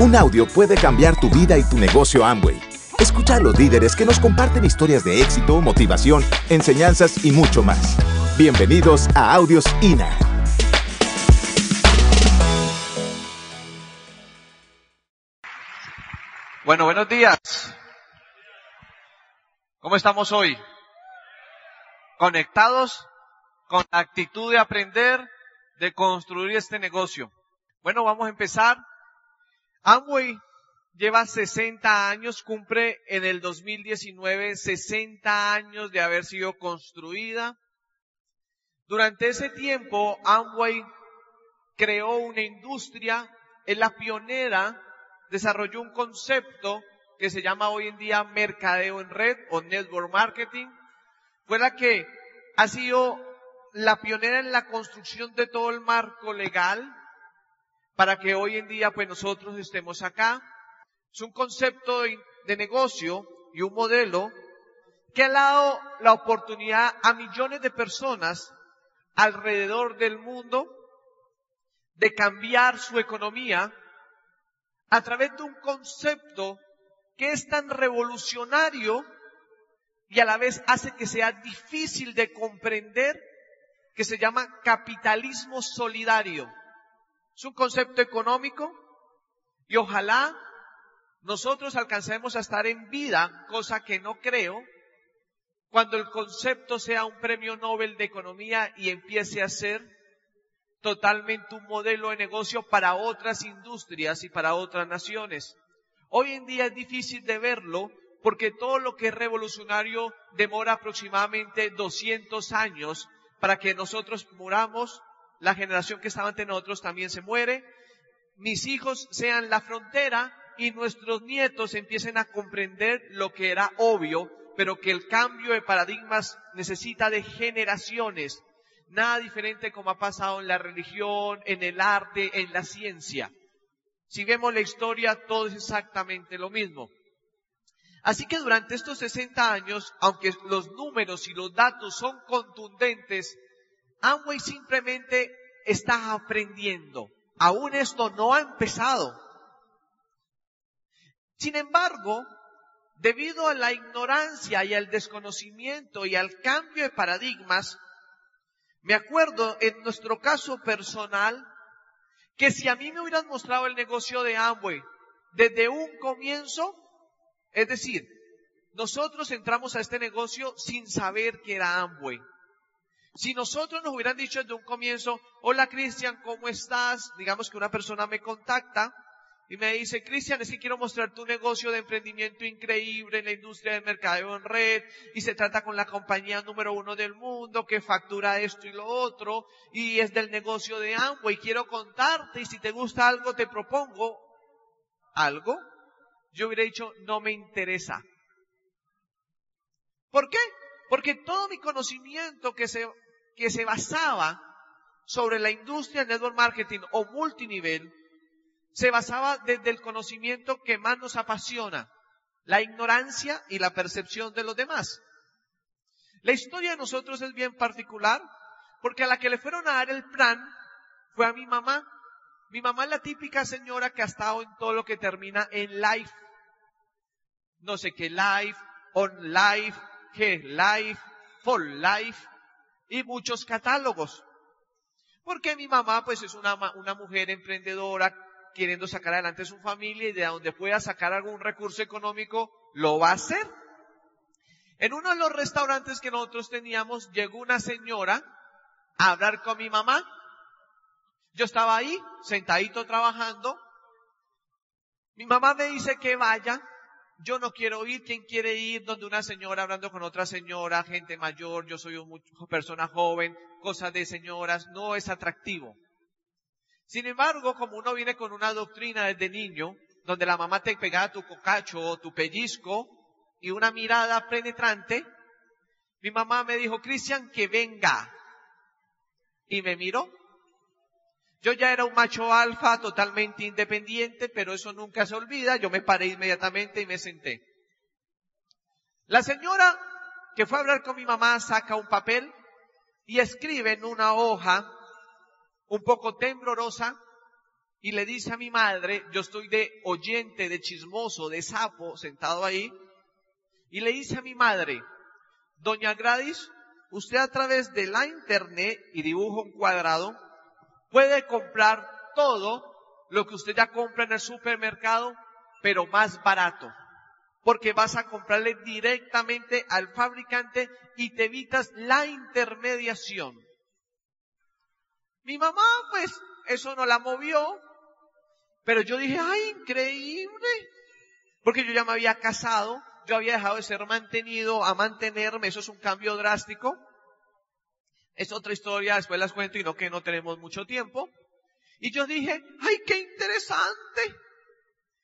Un 0.00 0.14
audio 0.14 0.46
puede 0.46 0.76
cambiar 0.76 1.18
tu 1.18 1.28
vida 1.28 1.58
y 1.58 1.64
tu 1.64 1.76
negocio 1.76 2.24
Amway. 2.24 2.56
Escucha 3.00 3.34
a 3.34 3.40
los 3.40 3.58
líderes 3.58 3.96
que 3.96 4.04
nos 4.04 4.20
comparten 4.20 4.64
historias 4.64 5.02
de 5.02 5.20
éxito, 5.20 5.60
motivación, 5.60 6.22
enseñanzas 6.50 7.24
y 7.24 7.32
mucho 7.32 7.64
más. 7.64 7.96
Bienvenidos 8.38 9.08
a 9.16 9.34
Audios 9.34 9.64
INA. 9.82 10.08
Bueno, 16.64 16.84
buenos 16.84 17.08
días. 17.08 17.40
¿Cómo 19.80 19.96
estamos 19.96 20.30
hoy? 20.30 20.56
Conectados 22.18 23.04
con 23.66 23.84
la 23.90 23.98
actitud 23.98 24.52
de 24.52 24.58
aprender, 24.60 25.28
de 25.80 25.92
construir 25.92 26.56
este 26.56 26.78
negocio. 26.78 27.32
Bueno, 27.82 28.04
vamos 28.04 28.28
a 28.28 28.30
empezar. 28.30 28.78
Amway 29.88 30.38
lleva 30.96 31.24
60 31.24 32.10
años, 32.10 32.42
cumple 32.42 33.00
en 33.06 33.24
el 33.24 33.40
2019 33.40 34.54
60 34.54 35.54
años 35.54 35.90
de 35.90 36.02
haber 36.02 36.26
sido 36.26 36.58
construida. 36.58 37.58
Durante 38.86 39.28
ese 39.28 39.48
tiempo, 39.48 40.18
Amway 40.26 40.84
creó 41.78 42.18
una 42.18 42.42
industria, 42.42 43.34
es 43.64 43.78
la 43.78 43.96
pionera, 43.96 44.78
desarrolló 45.30 45.80
un 45.80 45.92
concepto 45.94 46.82
que 47.18 47.30
se 47.30 47.40
llama 47.40 47.70
hoy 47.70 47.88
en 47.88 47.96
día 47.96 48.24
mercadeo 48.24 49.00
en 49.00 49.08
red 49.08 49.38
o 49.48 49.62
network 49.62 50.12
marketing. 50.12 50.66
Fue 51.46 51.58
la 51.58 51.76
que 51.76 52.06
ha 52.58 52.68
sido 52.68 53.16
la 53.72 54.02
pionera 54.02 54.40
en 54.40 54.52
la 54.52 54.66
construcción 54.66 55.34
de 55.34 55.46
todo 55.46 55.70
el 55.70 55.80
marco 55.80 56.34
legal 56.34 56.94
para 57.98 58.16
que 58.16 58.36
hoy 58.36 58.56
en 58.56 58.68
día 58.68 58.92
pues 58.92 59.08
nosotros 59.08 59.58
estemos 59.58 60.02
acá. 60.02 60.40
Es 61.12 61.20
un 61.20 61.32
concepto 61.32 62.02
de 62.46 62.56
negocio 62.56 63.26
y 63.52 63.62
un 63.62 63.74
modelo 63.74 64.30
que 65.12 65.24
ha 65.24 65.28
dado 65.28 65.80
la 65.98 66.12
oportunidad 66.12 66.94
a 67.02 67.12
millones 67.14 67.60
de 67.60 67.72
personas 67.72 68.54
alrededor 69.16 69.98
del 69.98 70.16
mundo 70.16 70.72
de 71.94 72.14
cambiar 72.14 72.78
su 72.78 73.00
economía 73.00 73.74
a 74.90 75.02
través 75.02 75.36
de 75.36 75.42
un 75.42 75.54
concepto 75.54 76.56
que 77.16 77.32
es 77.32 77.48
tan 77.48 77.68
revolucionario 77.68 79.04
y 80.06 80.20
a 80.20 80.24
la 80.24 80.36
vez 80.36 80.62
hace 80.68 80.92
que 80.92 81.08
sea 81.08 81.32
difícil 81.32 82.14
de 82.14 82.32
comprender 82.32 83.20
que 83.96 84.04
se 84.04 84.18
llama 84.18 84.60
capitalismo 84.62 85.62
solidario. 85.62 86.48
Es 87.38 87.44
un 87.44 87.52
concepto 87.52 88.02
económico 88.02 88.68
y 89.68 89.76
ojalá 89.76 90.36
nosotros 91.22 91.76
alcancemos 91.76 92.34
a 92.34 92.40
estar 92.40 92.66
en 92.66 92.90
vida, 92.90 93.46
cosa 93.48 93.84
que 93.84 94.00
no 94.00 94.18
creo, 94.18 94.60
cuando 95.70 95.96
el 95.96 96.10
concepto 96.10 96.80
sea 96.80 97.04
un 97.04 97.16
premio 97.20 97.56
Nobel 97.56 97.96
de 97.96 98.02
Economía 98.02 98.74
y 98.76 98.90
empiece 98.90 99.40
a 99.40 99.48
ser 99.48 99.88
totalmente 100.80 101.54
un 101.54 101.62
modelo 101.68 102.10
de 102.10 102.16
negocio 102.16 102.64
para 102.64 102.96
otras 102.96 103.44
industrias 103.44 104.24
y 104.24 104.28
para 104.28 104.56
otras 104.56 104.88
naciones. 104.88 105.56
Hoy 106.08 106.32
en 106.32 106.44
día 106.44 106.66
es 106.66 106.74
difícil 106.74 107.24
de 107.24 107.38
verlo 107.38 107.92
porque 108.20 108.50
todo 108.50 108.80
lo 108.80 108.96
que 108.96 109.08
es 109.08 109.14
revolucionario 109.14 110.12
demora 110.32 110.72
aproximadamente 110.72 111.70
200 111.70 112.50
años 112.50 113.08
para 113.38 113.60
que 113.60 113.74
nosotros 113.74 114.26
muramos, 114.32 115.00
la 115.40 115.54
generación 115.54 116.00
que 116.00 116.08
estaba 116.08 116.28
ante 116.28 116.46
nosotros 116.46 116.82
también 116.82 117.10
se 117.10 117.20
muere, 117.20 117.64
mis 118.36 118.66
hijos 118.66 119.08
sean 119.10 119.50
la 119.50 119.60
frontera 119.60 120.34
y 120.56 120.70
nuestros 120.72 121.22
nietos 121.22 121.74
empiecen 121.74 122.18
a 122.18 122.24
comprender 122.24 123.02
lo 123.10 123.32
que 123.32 123.50
era 123.50 123.70
obvio, 123.76 124.30
pero 124.56 124.80
que 124.80 124.90
el 124.90 125.06
cambio 125.06 125.52
de 125.52 125.62
paradigmas 125.62 126.36
necesita 126.54 127.10
de 127.10 127.22
generaciones, 127.22 128.42
nada 128.88 129.20
diferente 129.20 129.70
como 129.70 129.90
ha 129.90 129.98
pasado 129.98 130.40
en 130.40 130.48
la 130.48 130.58
religión, 130.58 131.40
en 131.46 131.62
el 131.62 131.80
arte, 131.80 132.30
en 132.40 132.52
la 132.52 132.64
ciencia. 132.64 133.30
Si 134.08 134.24
vemos 134.24 134.52
la 134.54 134.60
historia, 134.60 135.26
todo 135.26 135.46
es 135.46 135.54
exactamente 135.54 136.38
lo 136.38 136.50
mismo. 136.50 136.88
Así 138.02 138.26
que 138.26 138.38
durante 138.38 138.74
estos 138.74 138.98
60 138.98 139.52
años, 139.52 139.92
aunque 140.00 140.32
los 140.46 140.70
números 140.72 141.28
y 141.28 141.34
los 141.34 141.52
datos 141.52 141.96
son 141.96 142.18
contundentes, 142.26 143.36
Amway 144.00 144.38
simplemente 144.40 145.34
está 145.64 146.12
aprendiendo. 146.12 147.10
Aún 147.38 147.74
esto 147.74 148.10
no 148.10 148.34
ha 148.34 148.40
empezado. 148.40 149.14
Sin 151.36 151.56
embargo, 151.56 152.26
debido 152.96 153.48
a 153.48 153.54
la 153.54 153.72
ignorancia 153.72 154.64
y 154.64 154.74
al 154.74 154.90
desconocimiento 154.90 156.04
y 156.04 156.16
al 156.16 156.40
cambio 156.40 156.82
de 156.84 156.90
paradigmas, 156.90 157.78
me 158.82 158.94
acuerdo 158.94 159.56
en 159.60 159.82
nuestro 159.82 160.18
caso 160.20 160.60
personal 160.62 161.46
que 162.36 162.50
si 162.50 162.68
a 162.68 162.76
mí 162.76 162.92
me 162.92 163.00
hubieran 163.00 163.26
mostrado 163.26 163.66
el 163.66 163.74
negocio 163.74 164.22
de 164.22 164.36
Amway 164.36 164.80
desde 165.32 165.68
un 165.68 165.98
comienzo, 165.98 166.74
es 167.52 167.68
decir, 167.68 168.08
nosotros 168.72 169.30
entramos 169.30 169.74
a 169.76 169.80
este 169.80 169.98
negocio 169.98 170.54
sin 170.56 170.88
saber 170.88 171.40
que 171.42 171.56
era 171.56 171.80
Amway. 171.80 172.20
Si 173.18 173.34
nosotros 173.34 173.82
nos 173.82 173.92
hubieran 173.92 174.16
dicho 174.16 174.40
desde 174.40 174.54
un 174.54 174.62
comienzo, 174.62 175.20
hola 175.42 175.66
Cristian, 175.66 176.20
¿cómo 176.22 176.46
estás? 176.46 177.10
Digamos 177.18 177.50
que 177.50 177.56
una 177.56 177.68
persona 177.68 178.06
me 178.06 178.20
contacta 178.20 178.94
y 179.48 179.56
me 179.56 179.72
dice, 179.72 180.04
Cristian, 180.04 180.40
es 180.40 180.48
que 180.48 180.60
quiero 180.60 180.78
mostrarte 180.78 181.20
un 181.20 181.26
negocio 181.26 181.72
de 181.72 181.78
emprendimiento 181.78 182.44
increíble 182.44 183.18
en 183.18 183.24
la 183.24 183.32
industria 183.32 183.72
del 183.72 183.82
mercadeo 183.82 184.36
en 184.36 184.44
red 184.44 184.84
y 185.16 185.20
se 185.22 185.34
trata 185.34 185.64
con 185.64 185.74
la 185.74 185.86
compañía 185.86 186.42
número 186.42 186.72
uno 186.72 186.94
del 186.94 187.12
mundo 187.16 187.66
que 187.66 187.80
factura 187.80 188.38
esto 188.38 188.68
y 188.68 188.72
lo 188.72 188.86
otro 188.86 189.46
y 189.72 189.98
es 189.98 190.14
del 190.14 190.30
negocio 190.30 190.78
de 190.78 190.94
Amway. 190.94 191.38
Quiero 191.38 191.66
contarte 191.66 192.42
y 192.42 192.46
si 192.46 192.60
te 192.60 192.70
gusta 192.70 193.08
algo 193.08 193.34
te 193.34 193.48
propongo 193.48 194.16
algo 195.14 195.58
yo 196.30 196.46
hubiera 196.46 196.62
dicho, 196.62 196.92
no 197.00 197.20
me 197.20 197.32
interesa. 197.32 198.00
¿Por 200.10 200.28
qué? 200.28 200.38
Porque 200.88 201.16
todo 201.16 201.48
mi 201.48 201.58
conocimiento 201.58 202.54
que 202.54 202.68
se, 202.68 202.88
que 203.38 203.50
se 203.50 203.64
basaba 203.64 204.42
sobre 205.06 205.38
la 205.38 205.50
industria 205.50 206.04
del 206.04 206.14
network 206.14 206.36
marketing 206.36 206.80
o 206.90 207.04
multinivel, 207.06 207.94
se 208.72 208.90
basaba 208.90 209.38
desde 209.38 209.70
el 209.70 209.80
conocimiento 209.80 210.60
que 210.62 210.76
más 210.76 210.98
nos 210.98 211.16
apasiona, 211.16 211.88
la 212.44 212.60
ignorancia 212.60 213.42
y 213.48 213.60
la 213.60 213.70
percepción 213.70 214.34
de 214.34 214.42
los 214.42 214.56
demás. 214.56 215.00
La 216.22 216.32
historia 216.32 216.72
de 216.72 216.78
nosotros 216.78 217.22
es 217.22 217.32
bien 217.32 217.54
particular 217.54 218.20
porque 218.82 219.04
a 219.04 219.06
la 219.06 219.18
que 219.18 219.30
le 219.30 219.38
fueron 219.38 219.66
a 219.68 219.74
dar 219.74 219.90
el 219.90 220.04
plan 220.10 220.44
fue 221.14 221.26
a 221.26 221.32
mi 221.32 221.46
mamá. 221.46 221.86
Mi 222.50 222.60
mamá 222.60 222.84
es 222.84 222.90
la 222.90 222.98
típica 222.98 223.44
señora 223.44 223.90
que 223.90 224.02
ha 224.02 224.06
estado 224.06 224.42
en 224.42 224.48
todo 224.58 224.72
lo 224.72 224.84
que 224.84 224.96
termina 224.96 225.48
en 225.52 225.80
life. 225.80 226.12
No 227.60 227.78
sé 227.78 227.92
qué 227.92 228.10
life, 228.10 228.58
on 228.94 229.32
life, 229.32 229.78
qué 230.12 230.38
life, 230.38 231.00
for 231.44 231.64
life 231.64 232.18
y 232.88 233.02
muchos 233.04 233.44
catálogos. 233.44 234.24
Porque 235.24 235.56
mi 235.56 235.68
mamá 235.68 236.04
pues 236.04 236.22
es 236.22 236.34
una, 236.34 236.54
una 236.74 236.94
mujer 236.94 237.30
emprendedora 237.30 238.14
queriendo 238.54 238.86
sacar 238.86 239.14
adelante 239.14 239.44
su 239.44 239.58
familia 239.58 240.08
y 240.08 240.12
de 240.12 240.24
donde 240.24 240.52
pueda 240.52 240.80
sacar 240.80 241.12
algún 241.12 241.40
recurso 241.40 241.82
económico 241.82 242.50
lo 242.74 242.98
va 242.98 243.10
a 243.10 243.14
hacer. 243.14 243.46
En 244.78 244.92
uno 244.92 245.10
de 245.10 245.16
los 245.16 245.32
restaurantes 245.32 246.00
que 246.00 246.10
nosotros 246.10 246.48
teníamos 246.48 247.10
llegó 247.12 247.38
una 247.38 247.60
señora 247.60 248.22
a 248.98 249.10
hablar 249.12 249.42
con 249.42 249.58
mi 249.58 249.68
mamá 249.68 250.04
yo 251.38 251.44
estaba 251.44 251.76
ahí, 251.76 251.96
sentadito 252.22 252.84
trabajando. 252.84 253.56
Mi 255.14 255.24
mamá 255.24 255.54
me 255.54 255.66
dice 255.66 255.96
que 255.96 256.16
vaya. 256.16 256.60
Yo 257.18 257.38
no 257.38 257.50
quiero 257.52 257.84
ir. 257.86 258.02
¿Quién 258.04 258.22
quiere 258.24 258.54
ir 258.54 258.84
donde 258.84 259.06
una 259.06 259.22
señora 259.22 259.64
hablando 259.64 259.90
con 259.90 260.02
otra 260.02 260.24
señora, 260.26 260.84
gente 260.84 261.16
mayor? 261.16 261.66
Yo 261.66 261.78
soy 261.78 261.96
una 261.96 262.22
persona 262.48 262.88
joven, 262.88 263.36
cosas 263.60 263.92
de 263.92 264.06
señoras. 264.06 264.66
No 264.72 264.94
es 264.94 265.08
atractivo. 265.08 265.76
Sin 266.86 267.06
embargo, 267.06 267.54
como 267.54 267.76
uno 267.76 267.92
viene 267.94 268.14
con 268.14 268.32
una 268.32 268.52
doctrina 268.54 269.06
desde 269.06 269.28
niño, 269.28 269.74
donde 270.04 270.26
la 270.26 270.36
mamá 270.36 270.62
te 270.62 270.76
pegaba 270.76 271.12
tu 271.12 271.22
cocacho 271.22 271.80
o 271.80 271.98
tu 271.98 272.14
pellizco 272.14 272.88
y 273.40 273.50
una 273.50 273.70
mirada 273.70 274.26
penetrante, 274.28 275.04
mi 276.00 276.10
mamá 276.10 276.44
me 276.44 276.56
dijo, 276.56 276.80
Cristian, 276.80 277.30
que 277.30 277.48
venga. 277.48 278.10
Y 279.48 279.60
me 279.62 279.76
miró 279.76 280.08
yo 281.40 281.52
ya 281.52 281.72
era 281.72 281.84
un 281.84 281.94
macho 281.94 282.32
alfa 282.32 282.80
totalmente 282.80 283.44
independiente, 283.44 284.28
pero 284.28 284.52
eso 284.54 284.72
nunca 284.72 285.06
se 285.06 285.14
olvida. 285.14 285.56
Yo 285.56 285.70
me 285.70 285.82
paré 285.82 286.06
inmediatamente 286.06 286.80
y 286.80 286.86
me 286.86 286.98
senté. 286.98 287.42
La 289.06 289.22
señora 289.22 289.78
que 290.34 290.46
fue 290.46 290.58
a 290.58 290.60
hablar 290.60 290.82
con 290.82 290.96
mi 290.96 291.04
mamá 291.04 291.38
saca 291.40 291.76
un 291.76 291.88
papel 291.88 292.32
y 293.06 293.20
escribe 293.20 293.72
en 293.72 293.84
una 293.84 294.14
hoja 294.14 294.70
un 295.68 295.82
poco 295.82 296.16
temblorosa 296.16 296.96
y 297.80 297.92
le 297.92 298.04
dice 298.04 298.32
a 298.32 298.36
mi 298.36 298.50
madre, 298.50 299.04
yo 299.12 299.20
estoy 299.20 299.48
de 299.48 299.70
oyente, 299.84 300.48
de 300.48 300.60
chismoso, 300.60 301.28
de 301.28 301.42
sapo, 301.42 301.96
sentado 301.96 302.44
ahí, 302.44 302.72
y 303.70 303.80
le 303.80 303.92
dice 303.92 304.18
a 304.18 304.22
mi 304.22 304.34
madre, 304.34 304.82
doña 305.56 305.94
Gradis, 305.94 306.50
usted 306.90 307.18
a 307.18 307.28
través 307.28 307.72
de 307.72 307.86
la 307.86 308.06
internet 308.06 308.78
y 308.92 309.02
dibujo 309.02 309.42
un 309.42 309.52
cuadrado, 309.52 310.16
puede 310.90 311.26
comprar 311.26 311.86
todo 312.14 312.62
lo 313.10 313.26
que 313.26 313.34
usted 313.34 313.54
ya 313.54 313.70
compra 313.70 314.04
en 314.04 314.12
el 314.12 314.20
supermercado, 314.20 315.14
pero 315.62 315.86
más 315.86 316.22
barato. 316.22 316.68
Porque 317.42 317.72
vas 317.72 317.96
a 317.96 318.04
comprarle 318.04 318.56
directamente 318.64 319.64
al 319.70 319.88
fabricante 319.94 320.68
y 320.96 321.14
te 321.14 321.24
evitas 321.24 321.70
la 321.74 322.04
intermediación. 322.06 323.34
Mi 325.22 325.38
mamá, 325.38 325.62
pues, 325.90 326.20
eso 326.46 326.74
no 326.74 326.86
la 326.86 326.98
movió, 326.98 327.60
pero 328.64 328.82
yo 328.82 328.96
dije, 328.96 329.18
ay, 329.20 329.54
increíble. 329.60 330.48
Porque 331.42 331.64
yo 331.64 331.72
ya 331.72 331.84
me 331.84 331.92
había 331.92 332.18
casado, 332.18 332.82
yo 333.06 333.16
había 333.16 333.34
dejado 333.34 333.56
de 333.56 333.62
ser 333.62 333.86
mantenido 333.86 334.64
a 334.64 334.74
mantenerme, 334.74 335.48
eso 335.48 335.60
es 335.60 335.68
un 335.68 335.78
cambio 335.78 336.16
drástico. 336.16 336.76
Es 338.18 338.32
otra 338.32 338.52
historia, 338.52 338.96
después 338.96 339.20
las 339.20 339.32
cuento 339.32 339.58
y 339.58 339.62
no 339.62 339.74
que 339.74 339.90
no 339.90 340.02
tenemos 340.02 340.38
mucho 340.38 340.66
tiempo. 340.66 341.08
Y 341.78 341.92
yo 341.92 342.04
dije, 342.04 342.42
ay, 342.60 342.78
qué 342.84 342.98
interesante. 342.98 344.16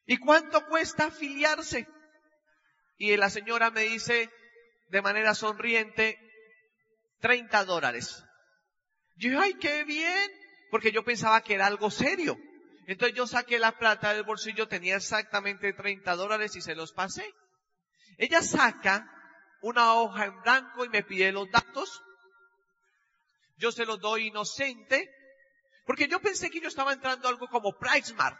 ¿Y 0.04 0.16
cuánto 0.18 0.66
cuesta 0.66 1.04
afiliarse? 1.04 1.86
Y 2.98 3.16
la 3.16 3.30
señora 3.30 3.70
me 3.70 3.82
dice 3.82 4.28
de 4.88 5.00
manera 5.00 5.32
sonriente, 5.36 6.18
30 7.20 7.64
dólares. 7.64 8.24
Yo 9.14 9.40
ay, 9.40 9.54
qué 9.54 9.84
bien, 9.84 10.30
porque 10.72 10.90
yo 10.90 11.04
pensaba 11.04 11.40
que 11.40 11.54
era 11.54 11.66
algo 11.66 11.92
serio. 11.92 12.36
Entonces 12.88 13.16
yo 13.16 13.28
saqué 13.28 13.60
la 13.60 13.78
plata 13.78 14.12
del 14.12 14.24
bolsillo, 14.24 14.66
tenía 14.66 14.96
exactamente 14.96 15.72
30 15.72 16.16
dólares 16.16 16.56
y 16.56 16.60
se 16.60 16.74
los 16.74 16.92
pasé. 16.92 17.32
Ella 18.18 18.42
saca 18.42 19.08
una 19.62 19.94
hoja 19.94 20.24
en 20.24 20.42
blanco 20.42 20.84
y 20.84 20.88
me 20.88 21.04
pide 21.04 21.30
los 21.30 21.48
datos. 21.48 22.02
Yo 23.56 23.72
se 23.72 23.84
los 23.84 24.00
doy 24.00 24.28
inocente, 24.28 25.10
porque 25.86 26.08
yo 26.08 26.20
pensé 26.20 26.50
que 26.50 26.60
yo 26.60 26.68
estaba 26.68 26.92
entrando 26.92 27.28
algo 27.28 27.48
como 27.48 27.76
PriceMart. 27.78 28.38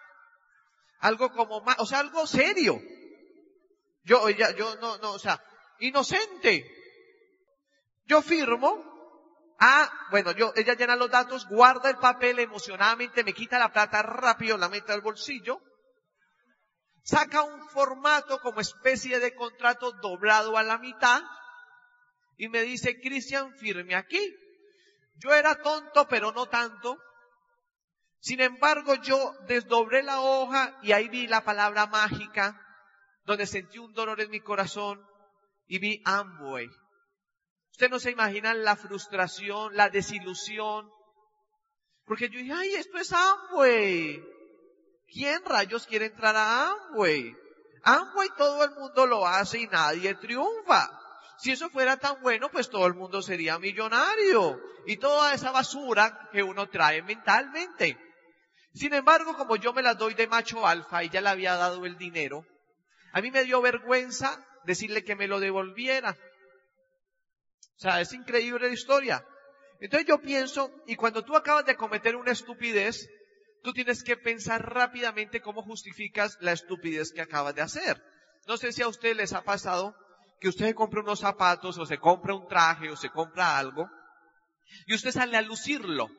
Algo 1.01 1.31
como, 1.33 1.63
o 1.79 1.87
sea, 1.87 2.01
algo 2.01 2.27
serio. 2.27 2.81
Yo, 4.05 4.29
ella, 4.29 4.55
yo, 4.57 4.77
no, 4.77 4.99
no, 4.99 5.13
o 5.13 5.19
sea, 5.19 5.43
inocente. 5.79 6.65
Yo 8.07 8.23
firmo, 8.23 8.95
Ah, 9.59 9.91
bueno, 10.11 10.33
yo, 10.33 10.53
ella 10.57 10.75
llena 10.75 10.97
los 10.97 11.11
datos, 11.11 11.47
guarda 11.49 11.89
el 11.89 11.97
papel 11.97 12.39
emocionadamente, 12.39 13.25
me 13.25 13.33
quita 13.33 13.59
la 13.59 13.73
plata 13.73 14.03
rápido, 14.03 14.59
la 14.59 14.69
mete 14.69 14.93
al 14.93 15.01
bolsillo, 15.01 15.61
saca 17.03 17.43
un 17.43 17.69
formato 17.69 18.41
como 18.41 18.61
especie 18.61 19.21
de 19.21 19.35
contrato 19.35 19.93
doblado 20.03 20.57
a 20.57 20.63
la 20.63 20.79
mitad 20.79 21.23
y 22.37 22.49
me 22.49 22.63
dice, 22.63 23.01
Cristian, 23.01 23.55
firme 23.55 23.95
aquí. 23.95 24.35
Yo 25.15 25.33
era 25.33 25.55
tonto, 25.63 26.07
pero 26.09 26.33
no 26.33 26.47
tanto. 26.47 26.99
Sin 28.21 28.41
embargo, 28.41 28.95
yo 28.97 29.35
desdoblé 29.47 30.03
la 30.03 30.21
hoja 30.21 30.79
y 30.83 30.93
ahí 30.93 31.09
vi 31.09 31.27
la 31.27 31.45
palabra 31.45 31.87
mágica, 31.87 32.61
donde 33.25 33.47
sentí 33.47 33.79
un 33.79 33.93
dolor 33.93 34.21
en 34.21 34.31
mi 34.31 34.41
corazón 34.41 35.05
y 35.67 35.79
vi 35.79 36.03
Amway. 36.05 36.69
Usted 37.73 37.91
no 37.91 37.99
se 37.99 38.13
imagina 38.13 38.55
la 38.55 38.77
frustración, 38.77 39.77
la 39.77 39.91
desilusión. 39.91 40.91
Porque 42.05 42.29
yo 42.29 42.39
dije, 42.39 42.53
ay, 42.53 42.75
esto 42.75 42.99
es 42.99 43.13
Amway. 43.13 44.23
¿Quién 45.07 45.45
rayos 45.45 45.87
quiere 45.87 46.07
entrar 46.07 46.37
a 46.37 46.71
Amway? 46.71 47.37
Amway 47.83 48.29
todo 48.37 48.65
el 48.65 48.71
mundo 48.71 49.07
lo 49.07 49.27
hace 49.27 49.61
y 49.61 49.67
nadie 49.67 50.15
triunfa. 50.15 50.89
Si 51.39 51.53
eso 51.53 51.69
fuera 51.71 51.97
tan 51.97 52.21
bueno, 52.23 52.51
pues 52.51 52.71
todo 52.71 52.87
el 52.87 52.95
mundo 52.95 53.23
sería 53.23 53.59
millonario. 53.59 54.61
Y 54.87 54.97
toda 54.97 55.35
esa 55.35 55.51
basura 55.51 56.29
que 56.33 56.43
uno 56.43 56.69
trae 56.69 57.03
mentalmente. 57.03 57.99
Sin 58.73 58.93
embargo, 58.93 59.37
como 59.37 59.57
yo 59.57 59.73
me 59.73 59.83
la 59.83 59.95
doy 59.95 60.15
de 60.15 60.27
macho 60.27 60.67
alfa 60.67 61.05
y 61.05 61.09
ya 61.09 61.21
le 61.21 61.29
había 61.29 61.55
dado 61.57 61.85
el 61.87 61.97
dinero, 61.97 62.45
a 63.13 63.21
mí 63.21 63.31
me 63.31 63.45
dio 63.45 63.63
vergüenza 63.63 64.45
decirle 64.65 65.05
que 65.05 65.15
me 65.15 65.29
lo 65.29 65.39
devolviera. 65.39 66.17
O 67.77 67.81
sea, 67.81 68.01
es 68.01 68.13
increíble 68.13 68.67
la 68.67 68.75
historia. 68.75 69.25
Entonces 69.81 70.09
yo 70.09 70.21
pienso, 70.21 70.73
y 70.87 70.97
cuando 70.97 71.25
tú 71.25 71.37
acabas 71.37 71.67
de 71.67 71.77
cometer 71.77 72.17
una 72.17 72.33
estupidez, 72.33 73.09
tú 73.63 73.73
tienes 73.73 74.03
que 74.03 74.17
pensar 74.17 74.63
rápidamente 74.73 75.41
cómo 75.41 75.63
justificas 75.63 76.37
la 76.41 76.53
estupidez 76.53 77.13
que 77.13 77.21
acabas 77.21 77.55
de 77.55 77.63
hacer. 77.63 78.03
No 78.47 78.57
sé 78.57 78.73
si 78.73 78.83
a 78.83 78.89
ustedes 78.89 79.17
les 79.17 79.33
ha 79.33 79.43
pasado 79.43 79.95
que 80.45 80.51
usted 80.51 80.67
se 80.67 80.75
compra 80.75 81.01
unos 81.01 81.21
zapatos 81.21 81.79
o 81.79 81.87
se 81.87 81.99
compra 81.99 82.35
un 82.35 82.47
traje 82.47 82.91
o 82.91 82.97
se 82.99 83.09
compra 83.09 83.57
algo 83.57 83.89
y 84.87 84.95
usted 84.95 85.11
sale 85.11 85.39
a 85.39 85.41
lucirlo. 85.41 86.11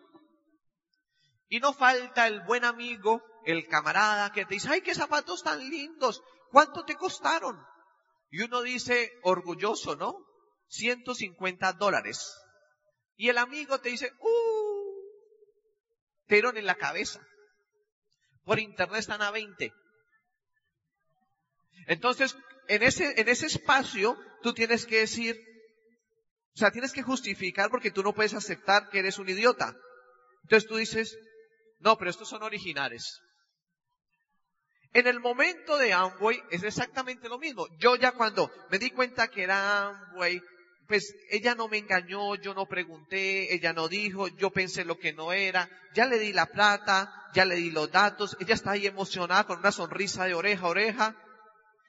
Y 1.48 1.60
no 1.60 1.74
falta 1.74 2.26
el 2.26 2.42
buen 2.42 2.66
amigo, 2.66 3.22
el 3.46 3.68
camarada 3.68 4.32
que 4.32 4.46
te 4.46 4.56
dice, 4.56 4.70
ay, 4.72 4.82
qué 4.82 4.96
zapatos 4.96 5.44
tan 5.44 5.60
lindos, 5.70 6.24
¿cuánto 6.50 6.84
te 6.86 6.96
costaron? 6.96 7.56
Y 8.32 8.42
uno 8.42 8.64
dice, 8.64 9.12
orgulloso, 9.22 9.96
¿no? 9.96 10.16
150 10.70 11.74
dólares. 11.74 12.36
Y 13.16 13.30
el 13.30 13.38
amigo 13.38 13.80
te 13.80 13.90
dice, 13.90 14.12
¡uh! 14.20 14.96
Te 16.26 16.34
dieron 16.34 16.58
en 16.58 16.66
la 16.66 16.74
cabeza. 16.74 17.22
Por 18.44 18.58
internet 18.58 19.02
están 19.02 19.22
a 19.22 19.30
20. 19.30 19.72
Entonces, 21.88 22.36
en 22.68 22.84
ese, 22.84 23.20
en 23.20 23.28
ese 23.30 23.48
espacio, 23.48 24.18
tú 24.42 24.54
tienes 24.54 24.86
que 24.86 25.00
decir, 25.00 25.40
o 26.56 26.58
sea, 26.58 26.72
tienes 26.72 26.94
que 26.94 27.04
justificar 27.04 27.70
porque 27.70 27.92
tú 27.92 28.02
no 28.04 28.14
puedes 28.14 28.34
aceptar 28.34 28.90
que 28.90 29.00
eres 29.00 29.20
un 29.20 29.30
idiota. 29.30 29.76
Entonces 30.44 30.70
tú 30.70 30.78
dices, 30.78 31.18
no, 31.80 31.98
pero 31.98 32.10
estos 32.10 32.30
son 32.30 32.44
originales. 32.44 33.22
En 34.94 35.08
el 35.08 35.20
momento 35.20 35.78
de 35.78 35.92
Amway 35.92 36.42
es 36.52 36.64
exactamente 36.64 37.28
lo 37.28 37.38
mismo. 37.38 37.68
Yo 37.80 37.98
ya 37.98 38.14
cuando 38.14 38.50
me 38.70 38.80
di 38.80 38.92
cuenta 38.92 39.28
que 39.28 39.44
era 39.44 39.90
Amway, 39.90 40.42
pues 40.88 41.14
ella 41.30 41.56
no 41.56 41.68
me 41.68 41.78
engañó, 41.78 42.36
yo 42.36 42.54
no 42.54 42.66
pregunté, 42.66 43.54
ella 43.54 43.74
no 43.74 43.88
dijo, 43.88 44.28
yo 44.30 44.52
pensé 44.52 44.86
lo 44.86 44.98
que 44.98 45.14
no 45.14 45.34
era, 45.34 45.70
ya 45.94 46.06
le 46.06 46.20
di 46.20 46.32
la 46.32 46.46
plata, 46.46 47.12
ya 47.34 47.44
le 47.44 47.56
di 47.56 47.72
los 47.72 47.92
datos, 47.92 48.38
ella 48.40 48.54
está 48.54 48.72
ahí 48.72 48.86
emocionada 48.86 49.46
con 49.46 49.60
una 49.60 49.72
sonrisa 49.72 50.26
de 50.26 50.34
oreja 50.34 50.66
a 50.66 50.70
oreja. 50.70 51.16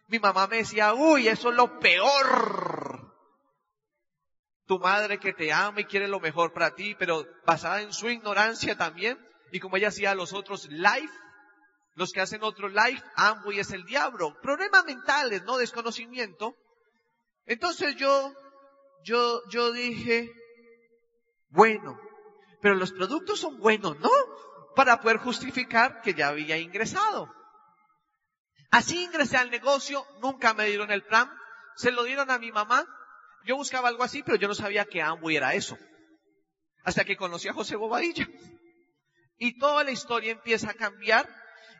Mi 0.09 0.19
mamá 0.19 0.47
me 0.47 0.59
decía, 0.59 0.95
uy, 0.95 1.29
eso 1.29 1.51
es 1.51 1.57
lo 1.57 1.79
peor. 1.79 3.15
Tu 4.67 4.79
madre 4.79 5.19
que 5.19 5.33
te 5.33 5.53
ama 5.53 5.81
y 5.81 5.85
quiere 5.85 6.09
lo 6.09 6.21
mejor 6.21 6.53
para 6.53 6.75
ti, 6.75 6.95
pero 6.99 7.25
basada 7.45 7.83
en 7.83 7.93
su 7.93 8.09
ignorancia 8.09 8.77
también, 8.77 9.19
y 9.53 9.61
como 9.61 9.77
ella 9.77 9.89
hacía 9.89 10.15
los 10.15 10.33
otros 10.33 10.69
live, 10.71 11.11
los 11.95 12.13
que 12.13 12.21
hacen 12.21 12.43
otro 12.43 12.69
live, 12.69 13.03
y 13.53 13.59
es 13.59 13.71
el 13.71 13.85
diablo. 13.85 14.37
Problemas 14.43 14.85
mentales, 14.85 15.43
no 15.45 15.57
desconocimiento. 15.57 16.55
Entonces 17.47 17.97
yo 17.97 18.35
yo, 19.07 19.41
yo 19.49 19.71
dije, 19.71 20.33
bueno, 21.49 21.99
pero 22.61 22.75
los 22.75 22.93
productos 22.93 23.39
son 23.39 23.59
buenos, 23.59 23.99
¿no? 24.01 24.11
Para 24.75 25.01
poder 25.01 25.19
justificar 25.19 26.03
que 26.03 26.13
ya 26.13 26.29
había 26.29 26.59
ingresado. 26.59 27.33
Así 28.77 29.05
ingresé 29.05 29.39
al 29.39 29.51
negocio, 29.51 30.07
nunca 30.21 30.53
me 30.53 30.67
dieron 30.67 30.91
el 30.91 31.03
plan, 31.03 31.31
se 31.77 31.91
lo 31.91 32.05
dieron 32.05 32.31
a 32.31 32.39
mi 32.39 32.53
mamá. 32.53 32.87
Yo 33.47 33.57
buscaba 33.57 33.89
algo 33.89 34.03
así, 34.03 34.23
pero 34.23 34.37
yo 34.37 34.49
no 34.49 34.55
sabía 34.55 34.85
que 34.85 35.01
Amway 35.01 35.37
era 35.37 35.55
eso. 35.55 35.79
Hasta 36.85 37.07
que 37.07 37.17
conocí 37.17 37.49
a 37.49 37.55
José 37.55 37.77
Bobadilla. 37.77 38.29
Y 39.39 39.57
toda 39.59 39.83
la 39.83 39.93
historia 39.93 40.33
empieza 40.33 40.73
a 40.73 40.75
cambiar 40.75 41.27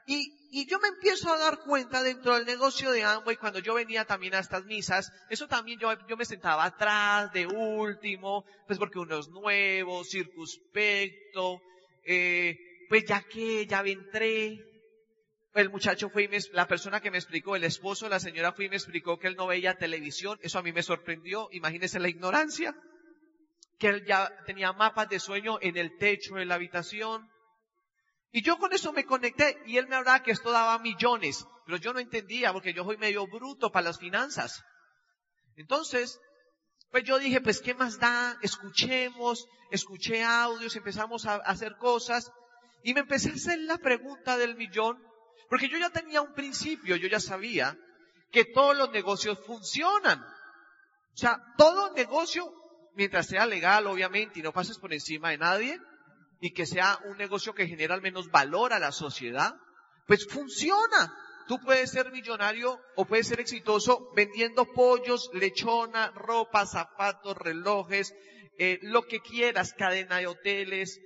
y, 0.07 0.33
y 0.51 0.67
yo 0.71 0.79
me 0.79 0.89
empiezo 0.89 1.31
a 1.31 1.37
dar 1.37 1.59
cuenta 1.59 2.03
dentro 2.03 2.35
del 2.35 2.47
negocio 2.47 2.91
de 2.91 3.05
Amway, 3.05 3.37
cuando 3.37 3.59
yo 3.59 3.75
venía 3.75 4.07
también 4.07 4.35
a 4.35 4.39
estas 4.39 4.65
misas, 4.65 5.13
eso 5.29 5.49
también 5.49 5.79
yo, 5.79 5.93
yo 6.09 6.17
me 6.17 6.25
sentaba 6.25 6.65
atrás, 6.65 7.31
de 7.31 7.47
último, 7.47 8.47
pues 8.67 8.79
porque 8.79 8.99
uno 8.99 9.19
es 9.19 9.29
nuevo, 9.29 10.03
circunspecto, 10.03 11.61
eh, 12.05 12.57
pues 12.89 13.05
ya 13.05 13.21
que, 13.21 13.67
ya 13.67 13.81
entré. 13.81 14.76
El 15.57 15.71
muchacho 15.71 16.11
fue 16.11 16.25
y 16.25 16.29
me, 16.29 16.39
la 16.53 16.69
persona 16.69 17.01
que 17.01 17.11
me 17.11 17.17
explicó, 17.17 17.57
el 17.57 17.65
esposo, 17.65 18.09
la 18.09 18.21
señora 18.21 18.53
fue 18.53 18.67
y 18.67 18.69
me 18.69 18.77
explicó 18.77 19.19
que 19.19 19.27
él 19.27 19.37
no 19.37 19.47
veía 19.47 19.79
televisión, 19.79 20.39
eso 20.43 20.59
a 20.59 20.63
mí 20.63 20.71
me 20.71 20.83
sorprendió, 20.83 21.49
imagínese 21.51 21.99
la 21.99 22.09
ignorancia, 22.09 22.77
que 23.79 23.89
él 23.89 24.05
ya 24.07 24.31
tenía 24.45 24.73
mapas 24.75 25.09
de 25.09 25.19
sueño 25.19 25.59
en 25.63 25.79
el 25.79 25.97
techo 25.97 26.35
de 26.35 26.45
la 26.45 26.57
habitación, 26.57 27.29
y 28.33 28.43
yo 28.43 28.59
con 28.59 28.71
eso 28.75 28.93
me 28.93 29.07
conecté 29.07 29.57
y 29.65 29.79
él 29.79 29.87
me 29.89 29.97
hablaba 29.97 30.23
que 30.23 30.33
esto 30.33 30.51
daba 30.51 30.79
millones, 30.79 31.47
pero 31.65 31.79
yo 31.79 31.95
no 31.95 32.01
entendía 32.01 32.53
porque 32.53 32.75
yo 32.75 32.85
soy 32.85 32.99
medio 32.99 33.27
bruto 33.27 33.73
para 33.73 33.87
las 33.87 33.99
finanzas. 33.99 34.63
Entonces, 35.57 36.21
pues 36.91 37.05
yo 37.05 37.19
dije, 37.19 37.41
pues 37.41 37.61
¿qué 37.61 37.73
más 37.73 37.99
da? 37.99 38.37
Escuchemos, 38.43 39.47
escuché 39.71 40.23
audios, 40.23 40.77
empezamos 40.77 41.25
a 41.25 41.37
hacer 41.37 41.77
cosas. 41.79 42.31
Y 42.83 42.93
me 42.93 43.01
empecé 43.01 43.31
a 43.31 43.35
hacer 43.35 43.59
la 43.61 43.79
pregunta 43.79 44.37
del 44.37 44.55
millón, 44.55 45.03
porque 45.49 45.69
yo 45.69 45.79
ya 45.79 45.91
tenía 45.91 46.21
un 46.21 46.35
principio, 46.35 46.97
yo 46.97 47.09
ya 47.09 47.21
sabía 47.21 47.77
que 48.31 48.45
todos 48.45 48.77
los 48.77 48.91
negocios 48.91 49.39
funcionan. 49.47 50.21
O 50.23 51.17
sea, 51.17 51.41
todo 51.57 51.93
negocio, 51.93 52.53
mientras 52.95 53.27
sea 53.27 53.47
legal, 53.47 53.87
obviamente, 53.87 54.41
y 54.41 54.43
no 54.43 54.53
pases 54.53 54.79
por 54.79 54.93
encima 54.93 55.31
de 55.31 55.39
nadie, 55.39 55.81
y 56.41 56.53
que 56.53 56.67
sea 56.67 56.99
un 57.05 57.17
negocio 57.17 57.55
que 57.55 57.67
genera 57.67 57.95
al 57.95 58.03
menos 58.03 58.31
valor 58.31 58.73
a 58.73 58.79
la 58.79 58.93
sociedad, 58.93 59.55
pues 60.07 60.27
funciona. 60.27 61.15
Tú 61.49 61.61
puedes 61.61 61.91
ser 61.91 62.11
millonario 62.11 62.81
o 62.97 63.07
puedes 63.07 63.29
ser 63.29 63.41
exitoso 63.41 64.11
vendiendo 64.15 64.67
pollos, 64.73 65.31
lechona, 65.33 66.11
ropa, 66.11 66.67
zapatos, 66.67 67.37
relojes, 67.37 68.15
eh, 68.59 68.79
lo 68.83 69.07
que 69.07 69.21
quieras, 69.21 69.73
cadena 69.73 70.19
de 70.19 70.27
hoteles. 70.27 71.01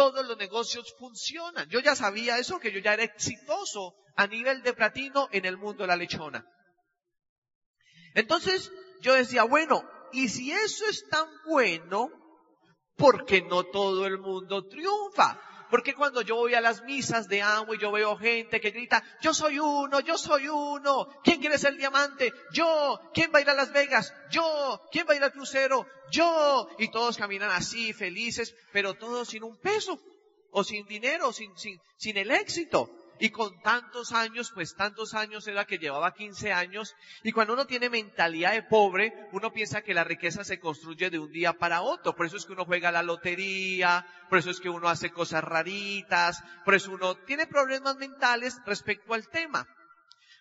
Todos 0.00 0.26
los 0.26 0.38
negocios 0.38 0.94
funcionan. 0.98 1.68
Yo 1.68 1.78
ya 1.80 1.94
sabía 1.94 2.38
eso, 2.38 2.58
que 2.58 2.72
yo 2.72 2.78
ya 2.80 2.94
era 2.94 3.02
exitoso 3.02 3.96
a 4.16 4.26
nivel 4.26 4.62
de 4.62 4.72
platino 4.72 5.28
en 5.30 5.44
el 5.44 5.58
mundo 5.58 5.82
de 5.82 5.88
la 5.88 5.96
lechona. 5.96 6.42
Entonces 8.14 8.72
yo 9.02 9.12
decía, 9.12 9.44
bueno, 9.44 9.82
y 10.10 10.30
si 10.30 10.52
eso 10.52 10.86
es 10.86 11.06
tan 11.10 11.28
bueno, 11.44 12.08
¿por 12.96 13.26
qué 13.26 13.42
no 13.42 13.64
todo 13.64 14.06
el 14.06 14.16
mundo 14.16 14.66
triunfa? 14.68 15.38
Porque 15.70 15.94
cuando 15.94 16.22
yo 16.22 16.36
voy 16.36 16.54
a 16.54 16.60
las 16.60 16.82
misas 16.82 17.28
de 17.28 17.38
y 17.38 17.78
yo 17.78 17.92
veo 17.92 18.16
gente 18.16 18.60
que 18.60 18.70
grita, 18.70 19.02
yo 19.20 19.32
soy 19.32 19.58
uno, 19.58 20.00
yo 20.00 20.18
soy 20.18 20.48
uno. 20.48 21.08
¿Quién 21.22 21.40
quiere 21.40 21.58
ser 21.58 21.76
diamante? 21.76 22.32
Yo. 22.52 23.00
¿Quién 23.14 23.30
va 23.32 23.38
a 23.38 23.42
ir 23.42 23.50
a 23.50 23.54
Las 23.54 23.72
Vegas? 23.72 24.12
Yo. 24.30 24.80
¿Quién 24.90 25.06
va 25.08 25.14
a 25.14 25.16
ir 25.16 25.22
al 25.22 25.32
crucero? 25.32 25.86
Yo. 26.10 26.68
Y 26.78 26.90
todos 26.90 27.16
caminan 27.16 27.50
así, 27.50 27.92
felices, 27.92 28.54
pero 28.72 28.94
todos 28.94 29.28
sin 29.28 29.44
un 29.44 29.56
peso. 29.58 29.98
O 30.50 30.64
sin 30.64 30.84
dinero, 30.86 31.32
sin, 31.32 31.56
sin, 31.56 31.80
sin 31.96 32.16
el 32.16 32.30
éxito. 32.32 32.90
Y 33.20 33.30
con 33.30 33.60
tantos 33.60 34.12
años, 34.12 34.50
pues 34.54 34.74
tantos 34.74 35.12
años 35.12 35.46
era 35.46 35.66
que 35.66 35.76
llevaba 35.76 36.14
15 36.14 36.52
años. 36.52 36.96
Y 37.22 37.32
cuando 37.32 37.52
uno 37.52 37.66
tiene 37.66 37.90
mentalidad 37.90 38.52
de 38.52 38.62
pobre, 38.62 39.12
uno 39.32 39.52
piensa 39.52 39.82
que 39.82 39.92
la 39.92 40.04
riqueza 40.04 40.42
se 40.42 40.58
construye 40.58 41.10
de 41.10 41.18
un 41.18 41.30
día 41.30 41.52
para 41.52 41.82
otro. 41.82 42.16
Por 42.16 42.24
eso 42.24 42.38
es 42.38 42.46
que 42.46 42.52
uno 42.52 42.64
juega 42.64 42.90
la 42.90 43.02
lotería, 43.02 44.06
por 44.30 44.38
eso 44.38 44.50
es 44.50 44.58
que 44.58 44.70
uno 44.70 44.88
hace 44.88 45.10
cosas 45.10 45.44
raritas, 45.44 46.42
por 46.64 46.74
eso 46.74 46.92
uno 46.92 47.14
tiene 47.14 47.46
problemas 47.46 47.96
mentales 47.96 48.58
respecto 48.64 49.12
al 49.12 49.28
tema. 49.28 49.68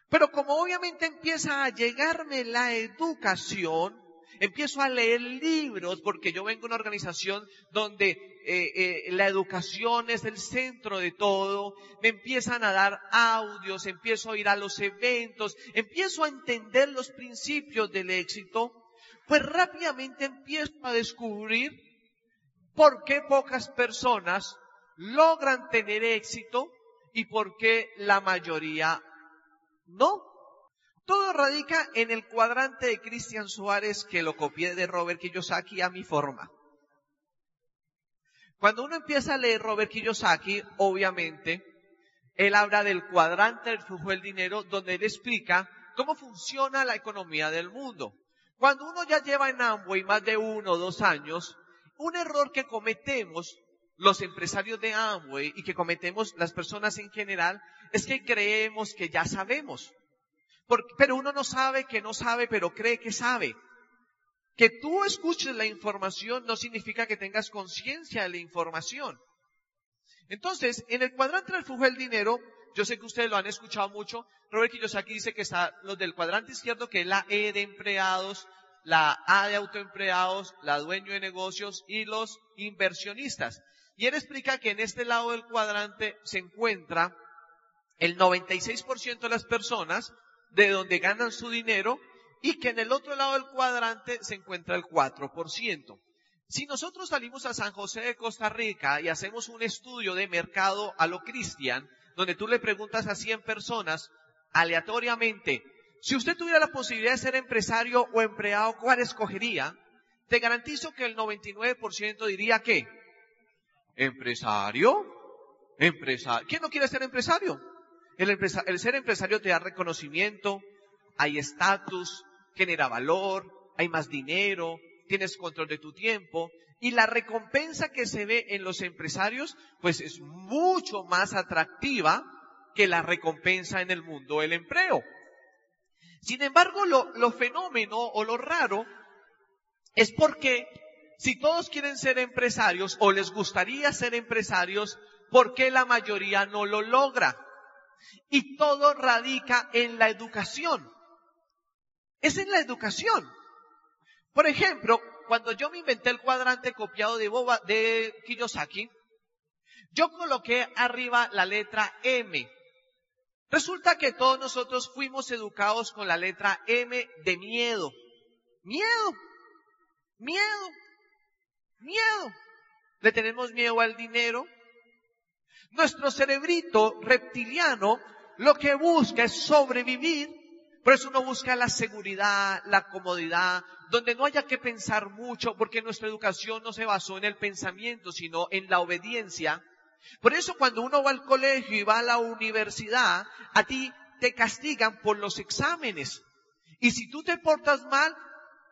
Pero 0.09 0.31
como 0.31 0.55
obviamente 0.55 1.05
empieza 1.05 1.65
a 1.65 1.69
llegarme 1.69 2.45
la 2.45 2.73
educación, 2.73 4.01
empiezo 4.39 4.81
a 4.81 4.89
leer 4.89 5.21
libros 5.21 6.01
porque 6.01 6.31
yo 6.31 6.43
vengo 6.43 6.61
de 6.61 6.67
una 6.67 6.75
organización 6.75 7.45
donde 7.71 8.11
eh, 8.45 8.71
eh, 8.75 9.11
la 9.11 9.27
educación 9.27 10.09
es 10.09 10.23
el 10.23 10.37
centro 10.37 10.99
de 10.99 11.11
todo, 11.11 11.75
me 12.01 12.09
empiezan 12.09 12.63
a 12.63 12.71
dar 12.71 12.99
audios, 13.11 13.85
empiezo 13.85 14.31
a 14.31 14.37
ir 14.37 14.47
a 14.47 14.55
los 14.55 14.79
eventos, 14.79 15.55
empiezo 15.73 16.23
a 16.23 16.29
entender 16.29 16.89
los 16.89 17.11
principios 17.11 17.91
del 17.91 18.09
éxito, 18.09 18.71
pues 19.27 19.43
rápidamente 19.43 20.25
empiezo 20.25 20.73
a 20.83 20.93
descubrir 20.93 21.71
por 22.73 23.03
qué 23.03 23.21
pocas 23.21 23.69
personas 23.69 24.55
logran 24.95 25.69
tener 25.69 26.03
éxito 26.03 26.71
y 27.13 27.25
por 27.25 27.57
qué 27.57 27.89
la 27.97 28.21
mayoría 28.21 29.01
no. 29.87 30.28
Todo 31.09 31.33
radica 31.33 31.89
en 31.95 32.11
el 32.11 32.27
cuadrante 32.27 32.85
de 32.85 33.01
Cristian 33.01 33.49
Suárez 33.49 34.05
que 34.05 34.21
lo 34.21 34.35
copié 34.35 34.75
de 34.75 34.85
Robert 34.85 35.19
Kiyosaki 35.19 35.81
a 35.81 35.89
mi 35.89 36.03
forma. 36.03 36.51
Cuando 38.59 38.83
uno 38.83 38.97
empieza 38.97 39.33
a 39.33 39.39
leer 39.39 39.59
Robert 39.59 39.89
Kiyosaki, 39.89 40.61
obviamente, 40.77 41.63
él 42.35 42.53
habla 42.53 42.83
del 42.83 43.03
cuadrante 43.07 43.71
del 43.71 43.81
flujo 43.81 44.11
del 44.11 44.21
dinero, 44.21 44.61
donde 44.61 44.93
él 44.93 45.03
explica 45.03 45.67
cómo 45.95 46.13
funciona 46.13 46.85
la 46.85 46.93
economía 46.93 47.49
del 47.49 47.71
mundo. 47.71 48.13
Cuando 48.59 48.87
uno 48.87 49.03
ya 49.03 49.23
lleva 49.23 49.49
en 49.49 49.63
Amway 49.63 50.03
más 50.03 50.23
de 50.23 50.37
uno 50.37 50.73
o 50.73 50.77
dos 50.77 51.01
años, 51.01 51.57
un 51.97 52.15
error 52.17 52.51
que 52.51 52.65
cometemos 52.65 53.57
los 53.97 54.21
empresarios 54.21 54.79
de 54.79 54.93
Amway 54.93 55.53
y 55.55 55.63
que 55.63 55.73
cometemos 55.73 56.35
las 56.37 56.53
personas 56.53 56.99
en 56.99 57.09
general 57.09 57.59
es 57.93 58.05
que 58.05 58.23
creemos 58.23 58.93
que 58.93 59.09
ya 59.09 59.25
sabemos. 59.25 59.91
Pero 60.97 61.15
uno 61.15 61.31
no 61.31 61.43
sabe 61.43 61.85
que 61.85 62.01
no 62.01 62.13
sabe, 62.13 62.47
pero 62.47 62.73
cree 62.73 62.99
que 62.99 63.11
sabe. 63.11 63.55
Que 64.55 64.69
tú 64.69 65.03
escuches 65.03 65.55
la 65.55 65.65
información 65.65 66.45
no 66.45 66.55
significa 66.55 67.07
que 67.07 67.17
tengas 67.17 67.49
conciencia 67.49 68.23
de 68.23 68.29
la 68.29 68.37
información. 68.37 69.19
Entonces, 70.27 70.85
en 70.89 71.01
el 71.01 71.13
cuadrante 71.13 71.53
del 71.53 71.63
flujo 71.63 71.85
del 71.85 71.95
dinero, 71.95 72.39
yo 72.75 72.85
sé 72.85 72.99
que 72.99 73.05
ustedes 73.05 73.29
lo 73.29 73.37
han 73.37 73.47
escuchado 73.47 73.89
mucho, 73.89 74.27
Robert 74.51 74.71
Kiyosaki 74.71 75.13
dice 75.13 75.33
que 75.33 75.41
está 75.41 75.73
los 75.83 75.97
del 75.97 76.13
cuadrante 76.13 76.51
izquierdo, 76.51 76.87
que 76.87 77.01
es 77.01 77.07
la 77.07 77.25
E 77.29 77.51
de 77.51 77.61
empleados, 77.61 78.47
la 78.83 79.17
A 79.27 79.47
de 79.47 79.55
autoempleados, 79.55 80.53
la 80.61 80.79
dueño 80.79 81.13
de 81.13 81.19
negocios 81.19 81.83
y 81.87 82.05
los 82.05 82.37
inversionistas. 82.57 83.61
Y 83.95 84.05
él 84.05 84.13
explica 84.13 84.59
que 84.59 84.71
en 84.71 84.79
este 84.79 85.03
lado 85.03 85.31
del 85.31 85.45
cuadrante 85.45 86.17
se 86.23 86.39
encuentra 86.39 87.15
el 87.97 88.17
96% 88.17 89.19
de 89.19 89.29
las 89.29 89.45
personas 89.45 90.13
de 90.51 90.69
donde 90.69 90.99
ganan 90.99 91.31
su 91.31 91.49
dinero 91.49 91.99
y 92.41 92.59
que 92.59 92.69
en 92.69 92.79
el 92.79 92.91
otro 92.91 93.15
lado 93.15 93.33
del 93.33 93.45
cuadrante 93.47 94.19
se 94.21 94.35
encuentra 94.35 94.75
el 94.75 94.83
4%. 94.83 95.99
Si 96.47 96.65
nosotros 96.65 97.09
salimos 97.09 97.45
a 97.45 97.53
San 97.53 97.71
José 97.73 98.01
de 98.01 98.15
Costa 98.15 98.49
Rica 98.49 99.01
y 99.01 99.07
hacemos 99.07 99.49
un 99.49 99.61
estudio 99.61 100.15
de 100.15 100.27
mercado 100.27 100.93
a 100.97 101.05
lo 101.05 101.19
cristian, 101.19 101.87
donde 102.15 102.35
tú 102.35 102.47
le 102.47 102.59
preguntas 102.59 103.07
a 103.07 103.15
100 103.15 103.43
personas 103.43 104.09
aleatoriamente, 104.51 105.63
si 106.01 106.15
usted 106.15 106.35
tuviera 106.35 106.59
la 106.59 106.71
posibilidad 106.71 107.11
de 107.11 107.17
ser 107.17 107.35
empresario 107.35 108.07
o 108.13 108.21
empleado, 108.21 108.75
¿cuál 108.77 108.99
escogería? 108.99 109.75
Te 110.27 110.39
garantizo 110.39 110.91
que 110.93 111.05
el 111.05 111.15
99% 111.15 112.25
diría 112.25 112.59
que 112.59 112.87
empresario, 113.95 115.05
empresario. 115.77 116.47
¿Quién 116.47 116.61
no 116.61 116.69
quiere 116.69 116.87
ser 116.87 117.03
empresario? 117.03 117.59
El, 118.19 118.79
ser 118.79 118.95
empresario 118.95 119.39
te 119.39 119.47
da 119.47 119.59
reconocimiento, 119.59 120.59
hay 121.17 121.37
estatus, 121.37 122.25
genera 122.53 122.89
valor, 122.89 123.49
hay 123.77 123.87
más 123.87 124.09
dinero, 124.09 124.77
tienes 125.07 125.37
control 125.37 125.69
de 125.69 125.77
tu 125.77 125.93
tiempo 125.93 126.51
y 126.81 126.91
la 126.91 127.05
recompensa 127.05 127.93
que 127.93 128.05
se 128.05 128.25
ve 128.25 128.45
en 128.49 128.65
los 128.65 128.81
empresarios 128.81 129.55
pues 129.79 130.01
es 130.01 130.19
mucho 130.19 131.05
más 131.05 131.33
atractiva 131.33 132.25
que 132.75 132.87
la 132.87 133.01
recompensa 133.01 133.81
en 133.81 133.89
el 133.89 134.03
mundo 134.03 134.41
del 134.41 134.51
empleo. 134.51 135.01
Sin 136.21 136.41
embargo, 136.41 136.85
lo, 136.85 137.13
lo 137.15 137.31
fenómeno 137.31 137.97
o 137.97 138.25
lo 138.25 138.35
raro 138.35 138.85
es 139.95 140.11
porque 140.11 140.67
si 141.17 141.39
todos 141.39 141.69
quieren 141.69 141.97
ser 141.97 142.19
empresarios 142.19 142.97
o 142.99 143.13
les 143.13 143.31
gustaría 143.31 143.93
ser 143.93 144.13
empresarios, 144.13 144.99
¿por 145.31 145.53
qué 145.53 145.71
la 145.71 145.85
mayoría 145.85 146.45
no 146.45 146.65
lo 146.65 146.81
logra? 146.81 147.45
Y 148.29 148.57
todo 148.57 148.93
radica 148.93 149.69
en 149.73 149.99
la 149.99 150.09
educación 150.09 150.89
es 152.21 152.37
en 152.37 152.49
la 152.49 152.59
educación. 152.59 153.31
Por 154.33 154.47
ejemplo, 154.47 155.01
cuando 155.27 155.51
yo 155.51 155.69
me 155.69 155.79
inventé 155.79 156.09
el 156.09 156.19
cuadrante 156.19 156.73
copiado 156.73 157.17
de, 157.17 157.27
Boba, 157.27 157.59
de 157.65 158.13
Kiyosaki, 158.25 158.89
yo 159.91 160.09
coloqué 160.11 160.71
arriba 160.75 161.29
la 161.33 161.45
letra 161.45 161.97
M. 162.03 162.49
Resulta 163.49 163.97
que 163.97 164.11
todos 164.11 164.39
nosotros 164.39 164.91
fuimos 164.93 165.31
educados 165.31 165.91
con 165.91 166.07
la 166.07 166.17
letra 166.17 166.61
M 166.67 167.09
de 167.25 167.37
miedo. 167.37 167.91
Miedo. 168.63 169.13
Miedo. 170.17 170.69
Miedo. 171.79 172.33
Le 172.99 173.11
tenemos 173.11 173.51
miedo 173.51 173.79
al 173.79 173.95
dinero. 173.95 174.45
Nuestro 175.71 176.11
cerebrito 176.11 176.99
reptiliano 177.01 177.99
lo 178.37 178.55
que 178.55 178.75
busca 178.75 179.23
es 179.23 179.43
sobrevivir 179.43 180.39
por 180.83 180.93
eso 180.93 181.09
uno 181.09 181.23
busca 181.23 181.55
la 181.55 181.69
seguridad, 181.69 182.61
la 182.65 182.87
comodidad, 182.89 183.63
donde 183.89 184.15
no 184.15 184.25
haya 184.25 184.47
que 184.47 184.57
pensar 184.57 185.09
mucho, 185.09 185.55
porque 185.55 185.81
nuestra 185.81 186.07
educación 186.07 186.63
no 186.63 186.73
se 186.73 186.85
basó 186.85 187.17
en 187.17 187.25
el 187.25 187.37
pensamiento, 187.37 188.11
sino 188.11 188.47
en 188.51 188.69
la 188.69 188.79
obediencia. 188.79 189.63
Por 190.21 190.33
eso 190.33 190.55
cuando 190.57 190.81
uno 190.81 191.03
va 191.03 191.11
al 191.11 191.23
colegio 191.25 191.77
y 191.77 191.83
va 191.83 191.99
a 191.99 192.03
la 192.03 192.17
universidad, 192.17 193.25
a 193.53 193.63
ti 193.63 193.93
te 194.19 194.33
castigan 194.33 194.99
por 195.01 195.17
los 195.17 195.37
exámenes. 195.39 196.23
Y 196.79 196.91
si 196.91 197.09
tú 197.09 197.23
te 197.23 197.37
portas 197.37 197.83
mal, 197.85 198.15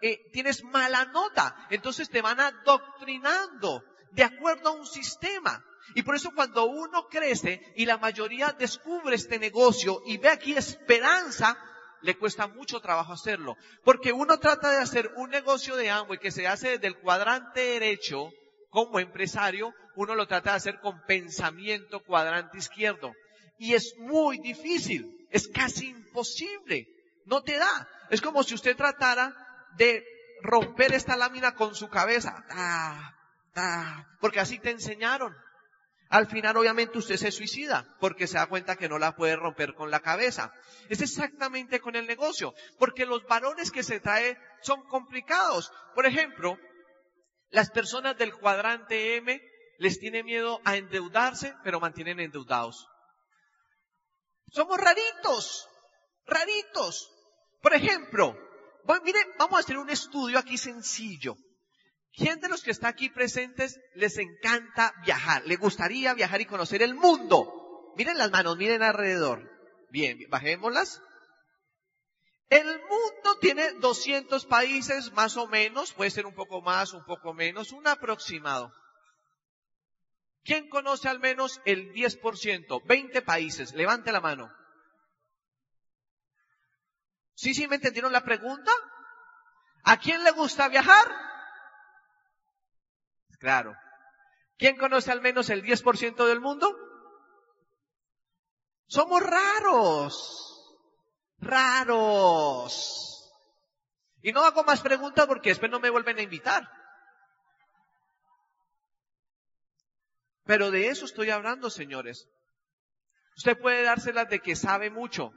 eh, 0.01 0.17
tienes 0.31 0.63
mala 0.63 1.05
nota. 1.05 1.67
Entonces 1.69 2.09
te 2.09 2.21
van 2.21 2.39
adoctrinando 2.39 3.83
de 4.13 4.23
acuerdo 4.23 4.69
a 4.69 4.73
un 4.73 4.85
sistema. 4.85 5.63
Y 5.95 6.03
por 6.03 6.15
eso 6.15 6.31
cuando 6.35 6.65
uno 6.65 7.07
crece 7.07 7.61
y 7.75 7.85
la 7.85 7.97
mayoría 7.97 8.51
descubre 8.51 9.15
este 9.15 9.39
negocio 9.39 10.01
y 10.05 10.17
ve 10.17 10.29
aquí 10.29 10.53
esperanza, 10.53 11.57
le 12.01 12.17
cuesta 12.17 12.47
mucho 12.47 12.79
trabajo 12.79 13.13
hacerlo. 13.13 13.55
Porque 13.83 14.11
uno 14.11 14.39
trata 14.39 14.71
de 14.71 14.77
hacer 14.77 15.11
un 15.15 15.29
negocio 15.29 15.75
de 15.75 15.89
Amway 15.89 16.19
que 16.19 16.31
se 16.31 16.47
hace 16.47 16.71
desde 16.71 16.87
el 16.87 16.99
cuadrante 16.99 17.61
derecho 17.61 18.31
como 18.69 18.99
empresario, 18.99 19.73
uno 19.95 20.13
lo 20.13 20.27
trata 20.27 20.51
de 20.51 20.57
hacer 20.57 20.79
con 20.79 21.01
pensamiento 21.07 22.03
cuadrante 22.03 22.57
izquierdo. 22.57 23.13
Y 23.57 23.73
es 23.73 23.95
muy 23.97 24.37
difícil, 24.39 25.27
es 25.31 25.47
casi 25.47 25.87
imposible, 25.89 26.87
no 27.25 27.41
te 27.41 27.57
da. 27.57 27.89
Es 28.09 28.21
como 28.21 28.43
si 28.43 28.53
usted 28.53 28.75
tratara 28.75 29.33
de 29.77 30.05
romper 30.41 30.93
esta 30.93 31.15
lámina 31.15 31.55
con 31.55 31.75
su 31.75 31.89
cabeza, 31.89 32.43
porque 34.19 34.39
así 34.39 34.59
te 34.59 34.71
enseñaron. 34.71 35.35
Al 36.09 36.27
final 36.27 36.55
obviamente 36.57 36.97
usted 36.97 37.17
se 37.17 37.31
suicida 37.31 37.85
porque 37.99 38.27
se 38.27 38.37
da 38.37 38.45
cuenta 38.47 38.77
que 38.77 38.87
no 38.87 38.97
la 38.97 39.15
puede 39.15 39.35
romper 39.35 39.73
con 39.73 39.91
la 39.91 39.99
cabeza. 39.99 40.53
Es 40.89 41.01
exactamente 41.01 41.79
con 41.79 41.95
el 41.95 42.07
negocio, 42.07 42.53
porque 42.79 43.05
los 43.05 43.25
valores 43.25 43.71
que 43.71 43.83
se 43.83 43.99
trae 43.99 44.37
son 44.61 44.83
complicados. 44.83 45.71
Por 45.95 46.05
ejemplo, 46.05 46.57
las 47.49 47.69
personas 47.71 48.17
del 48.17 48.33
cuadrante 48.33 49.17
M 49.17 49.41
les 49.79 49.99
tiene 49.99 50.23
miedo 50.23 50.61
a 50.63 50.77
endeudarse, 50.77 51.53
pero 51.63 51.79
mantienen 51.79 52.19
endeudados. 52.19 52.87
Somos 54.49 54.77
raritos, 54.77 55.67
raritos. 56.25 57.11
Por 57.61 57.73
ejemplo, 57.73 58.37
mire, 59.03 59.19
vamos 59.37 59.57
a 59.57 59.59
hacer 59.59 59.77
un 59.77 59.89
estudio 59.89 60.39
aquí 60.39 60.57
sencillo. 60.57 61.35
¿Quién 62.17 62.39
de 62.39 62.49
los 62.49 62.63
que 62.63 62.71
está 62.71 62.87
aquí 62.87 63.09
presentes 63.09 63.79
les 63.93 64.17
encanta 64.17 64.91
viajar? 65.05 65.45
¿Le 65.45 65.55
gustaría 65.55 66.15
viajar 66.15 66.41
y 66.41 66.45
conocer 66.45 66.81
el 66.81 66.95
mundo? 66.95 67.93
Miren 67.95 68.17
las 68.17 68.31
manos, 68.31 68.57
miren 68.57 68.81
alrededor. 68.81 69.47
Bien, 69.91 70.17
bajémoslas. 70.27 70.99
El 72.49 72.65
mundo 72.65 73.37
tiene 73.39 73.71
200 73.73 74.47
países 74.47 75.11
más 75.11 75.37
o 75.37 75.45
menos, 75.47 75.93
puede 75.93 76.09
ser 76.09 76.25
un 76.25 76.33
poco 76.33 76.59
más, 76.61 76.93
un 76.93 77.05
poco 77.05 77.35
menos, 77.35 77.71
un 77.71 77.85
aproximado. 77.85 78.73
¿Quién 80.43 80.69
conoce 80.69 81.09
al 81.09 81.19
menos 81.19 81.61
el 81.65 81.93
10%? 81.93 82.81
20 82.83 83.21
países, 83.21 83.73
levante 83.75 84.11
la 84.11 84.21
mano. 84.21 84.51
¿Sí, 87.35 87.53
sí 87.53 87.67
me 87.67 87.75
entendieron 87.75 88.11
la 88.11 88.23
pregunta? 88.23 88.71
¿A 89.83 89.99
quién 89.99 90.23
le 90.23 90.31
gusta 90.31 90.67
viajar? 90.67 91.26
Claro. 93.39 93.75
¿Quién 94.57 94.77
conoce 94.77 95.11
al 95.11 95.21
menos 95.21 95.49
el 95.49 95.63
10% 95.63 96.25
del 96.25 96.41
mundo? 96.41 96.75
Somos 98.87 99.21
raros. 99.21 100.77
Raros. 101.39 103.13
Y 104.21 104.31
no 104.31 104.43
hago 104.43 104.63
más 104.63 104.81
preguntas 104.81 105.27
porque 105.27 105.49
después 105.49 105.71
no 105.71 105.79
me 105.79 105.89
vuelven 105.89 106.17
a 106.17 106.23
invitar. 106.23 106.67
Pero 110.45 110.71
de 110.71 110.87
eso 110.87 111.05
estoy 111.05 111.29
hablando, 111.29 111.69
señores. 111.69 112.27
Usted 113.35 113.59
puede 113.59 113.83
dárselas 113.83 114.29
de 114.29 114.39
que 114.39 114.55
sabe 114.55 114.89
mucho, 114.89 115.31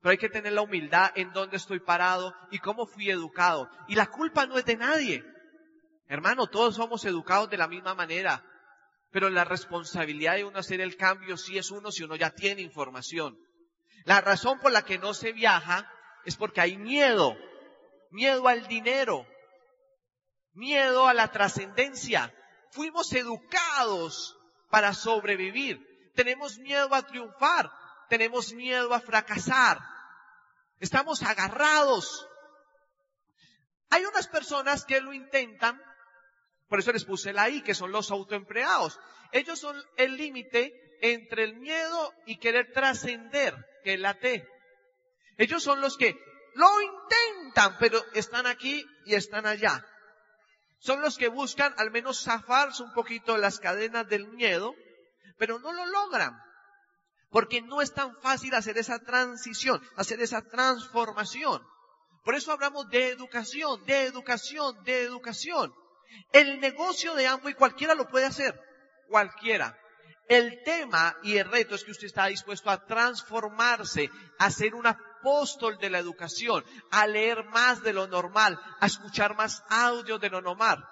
pero 0.00 0.10
hay 0.10 0.18
que 0.18 0.30
tener 0.30 0.52
la 0.52 0.62
humildad 0.62 1.12
en 1.14 1.32
dónde 1.32 1.58
estoy 1.58 1.78
parado 1.78 2.34
y 2.50 2.58
cómo 2.58 2.86
fui 2.86 3.10
educado. 3.10 3.70
Y 3.86 3.94
la 3.94 4.06
culpa 4.06 4.46
no 4.46 4.58
es 4.58 4.64
de 4.64 4.76
nadie. 4.76 5.24
Hermano, 6.08 6.46
todos 6.46 6.76
somos 6.76 7.04
educados 7.04 7.50
de 7.50 7.56
la 7.56 7.66
misma 7.66 7.94
manera, 7.94 8.44
pero 9.10 9.28
la 9.28 9.44
responsabilidad 9.44 10.36
de 10.36 10.44
uno 10.44 10.58
hacer 10.58 10.80
el 10.80 10.96
cambio 10.96 11.36
sí 11.36 11.58
es 11.58 11.70
uno 11.70 11.90
si 11.90 12.04
uno 12.04 12.16
ya 12.16 12.30
tiene 12.30 12.62
información. 12.62 13.38
La 14.04 14.20
razón 14.20 14.60
por 14.60 14.70
la 14.70 14.84
que 14.84 14.98
no 14.98 15.14
se 15.14 15.32
viaja 15.32 15.90
es 16.24 16.36
porque 16.36 16.60
hay 16.60 16.76
miedo, 16.76 17.36
miedo 18.10 18.46
al 18.46 18.68
dinero, 18.68 19.26
miedo 20.52 21.08
a 21.08 21.14
la 21.14 21.32
trascendencia. 21.32 22.32
Fuimos 22.70 23.12
educados 23.12 24.38
para 24.70 24.94
sobrevivir. 24.94 26.12
Tenemos 26.14 26.58
miedo 26.58 26.94
a 26.94 27.02
triunfar, 27.02 27.70
tenemos 28.08 28.52
miedo 28.52 28.94
a 28.94 29.00
fracasar. 29.00 29.80
Estamos 30.78 31.22
agarrados. 31.22 32.28
Hay 33.90 34.04
unas 34.04 34.28
personas 34.28 34.84
que 34.84 35.00
lo 35.00 35.12
intentan 35.12 35.80
por 36.68 36.80
eso 36.80 36.92
les 36.92 37.04
puse 37.04 37.32
la 37.32 37.48
I, 37.48 37.62
que 37.62 37.74
son 37.74 37.92
los 37.92 38.10
autoempleados. 38.10 38.98
Ellos 39.32 39.58
son 39.58 39.80
el 39.96 40.16
límite 40.16 40.72
entre 41.00 41.44
el 41.44 41.56
miedo 41.56 42.12
y 42.26 42.38
querer 42.38 42.72
trascender, 42.72 43.54
que 43.84 43.94
es 43.94 44.00
la 44.00 44.18
T. 44.18 44.46
Ellos 45.38 45.62
son 45.62 45.80
los 45.80 45.96
que 45.96 46.18
lo 46.54 46.68
intentan, 46.80 47.76
pero 47.78 48.02
están 48.14 48.46
aquí 48.46 48.84
y 49.04 49.14
están 49.14 49.46
allá. 49.46 49.84
Son 50.78 51.00
los 51.00 51.16
que 51.16 51.28
buscan 51.28 51.74
al 51.78 51.90
menos 51.90 52.22
zafarse 52.22 52.82
un 52.82 52.92
poquito 52.92 53.36
las 53.36 53.60
cadenas 53.60 54.08
del 54.08 54.28
miedo, 54.28 54.74
pero 55.38 55.58
no 55.58 55.72
lo 55.72 55.86
logran. 55.86 56.32
Porque 57.30 57.60
no 57.60 57.82
es 57.82 57.92
tan 57.92 58.16
fácil 58.22 58.54
hacer 58.54 58.78
esa 58.78 58.98
transición, 59.00 59.82
hacer 59.96 60.20
esa 60.20 60.42
transformación. 60.42 61.62
Por 62.24 62.34
eso 62.34 62.52
hablamos 62.52 62.88
de 62.88 63.10
educación, 63.10 63.84
de 63.84 64.04
educación, 64.04 64.82
de 64.84 65.02
educación. 65.02 65.72
El 66.32 66.60
negocio 66.60 67.14
de 67.14 67.26
Amway 67.26 67.54
cualquiera 67.54 67.94
lo 67.94 68.08
puede 68.08 68.26
hacer, 68.26 68.58
cualquiera. 69.08 69.78
El 70.28 70.62
tema 70.64 71.16
y 71.22 71.36
el 71.36 71.48
reto 71.50 71.76
es 71.76 71.84
que 71.84 71.92
usted 71.92 72.06
está 72.06 72.26
dispuesto 72.26 72.68
a 72.68 72.84
transformarse, 72.84 74.10
a 74.38 74.50
ser 74.50 74.74
un 74.74 74.86
apóstol 74.86 75.78
de 75.78 75.88
la 75.88 75.98
educación, 75.98 76.64
a 76.90 77.06
leer 77.06 77.44
más 77.44 77.82
de 77.82 77.92
lo 77.92 78.08
normal, 78.08 78.58
a 78.80 78.86
escuchar 78.86 79.36
más 79.36 79.62
audio 79.68 80.18
de 80.18 80.30
lo 80.30 80.40
normal, 80.40 80.84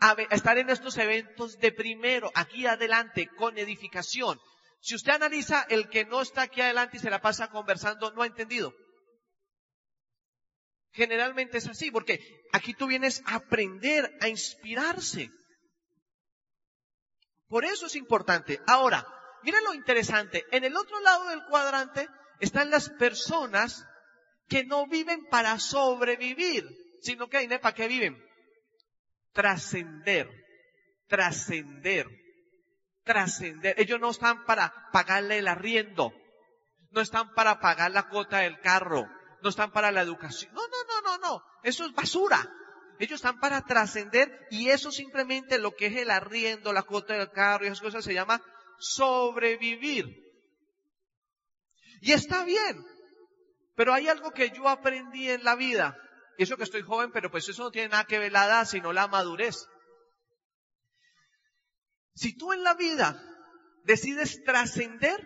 a 0.00 0.12
estar 0.30 0.58
en 0.58 0.68
estos 0.68 0.98
eventos 0.98 1.58
de 1.58 1.72
primero, 1.72 2.30
aquí 2.34 2.66
adelante, 2.66 3.28
con 3.36 3.56
edificación. 3.56 4.38
Si 4.80 4.94
usted 4.94 5.12
analiza 5.12 5.66
el 5.70 5.88
que 5.88 6.04
no 6.04 6.20
está 6.20 6.42
aquí 6.42 6.60
adelante 6.60 6.98
y 6.98 7.00
se 7.00 7.10
la 7.10 7.20
pasa 7.20 7.48
conversando, 7.48 8.12
no 8.12 8.22
ha 8.22 8.26
entendido. 8.26 8.74
Generalmente 10.92 11.58
es 11.58 11.68
así, 11.68 11.90
porque 11.90 12.20
aquí 12.52 12.74
tú 12.74 12.86
vienes 12.86 13.22
a 13.26 13.36
aprender, 13.36 14.16
a 14.20 14.28
inspirarse. 14.28 15.30
Por 17.48 17.64
eso 17.64 17.86
es 17.86 17.96
importante. 17.96 18.60
Ahora, 18.66 19.06
miren 19.42 19.64
lo 19.64 19.74
interesante. 19.74 20.44
En 20.50 20.64
el 20.64 20.76
otro 20.76 21.00
lado 21.00 21.28
del 21.28 21.44
cuadrante 21.44 22.08
están 22.40 22.70
las 22.70 22.90
personas 22.90 23.86
que 24.48 24.64
no 24.64 24.86
viven 24.86 25.26
para 25.26 25.58
sobrevivir, 25.58 26.66
sino 27.00 27.28
que, 27.28 27.58
¿para 27.58 27.74
qué 27.74 27.88
viven? 27.88 28.22
Trascender, 29.32 30.28
trascender, 31.06 32.06
trascender. 33.04 33.74
Ellos 33.78 34.00
no 34.00 34.10
están 34.10 34.44
para 34.44 34.72
pagarle 34.92 35.38
el 35.38 35.48
arriendo, 35.48 36.12
no 36.90 37.00
están 37.00 37.34
para 37.34 37.60
pagar 37.60 37.90
la 37.90 38.08
cuota 38.08 38.38
del 38.38 38.60
carro, 38.60 39.06
no 39.42 39.50
están 39.50 39.70
para 39.70 39.92
la 39.92 40.02
educación. 40.02 40.52
No, 40.54 40.66
no, 40.66 40.77
no, 41.08 41.18
no. 41.18 41.42
Eso 41.62 41.86
es 41.86 41.92
basura. 41.92 42.50
Ellos 42.98 43.16
están 43.16 43.38
para 43.38 43.62
trascender 43.62 44.46
y 44.50 44.70
eso 44.70 44.90
simplemente 44.90 45.58
lo 45.58 45.72
que 45.74 45.86
es 45.86 45.96
el 45.96 46.10
arriendo, 46.10 46.72
la 46.72 46.82
cuota 46.82 47.14
del 47.14 47.30
carro 47.30 47.64
y 47.64 47.68
esas 47.68 47.80
cosas 47.80 48.04
se 48.04 48.14
llama 48.14 48.42
sobrevivir. 48.78 50.06
Y 52.00 52.12
está 52.12 52.44
bien. 52.44 52.84
Pero 53.76 53.94
hay 53.94 54.08
algo 54.08 54.32
que 54.32 54.50
yo 54.50 54.68
aprendí 54.68 55.30
en 55.30 55.44
la 55.44 55.54
vida. 55.54 55.96
Y 56.36 56.42
eso 56.42 56.56
que 56.56 56.64
estoy 56.64 56.82
joven, 56.82 57.12
pero 57.12 57.30
pues 57.30 57.48
eso 57.48 57.64
no 57.64 57.70
tiene 57.70 57.88
nada 57.88 58.04
que 58.04 58.18
ver 58.18 58.32
la 58.32 58.46
edad, 58.46 58.64
sino 58.66 58.92
la 58.92 59.06
madurez. 59.06 59.66
Si 62.14 62.36
tú 62.36 62.52
en 62.52 62.64
la 62.64 62.74
vida 62.74 63.20
decides 63.84 64.42
trascender, 64.44 65.20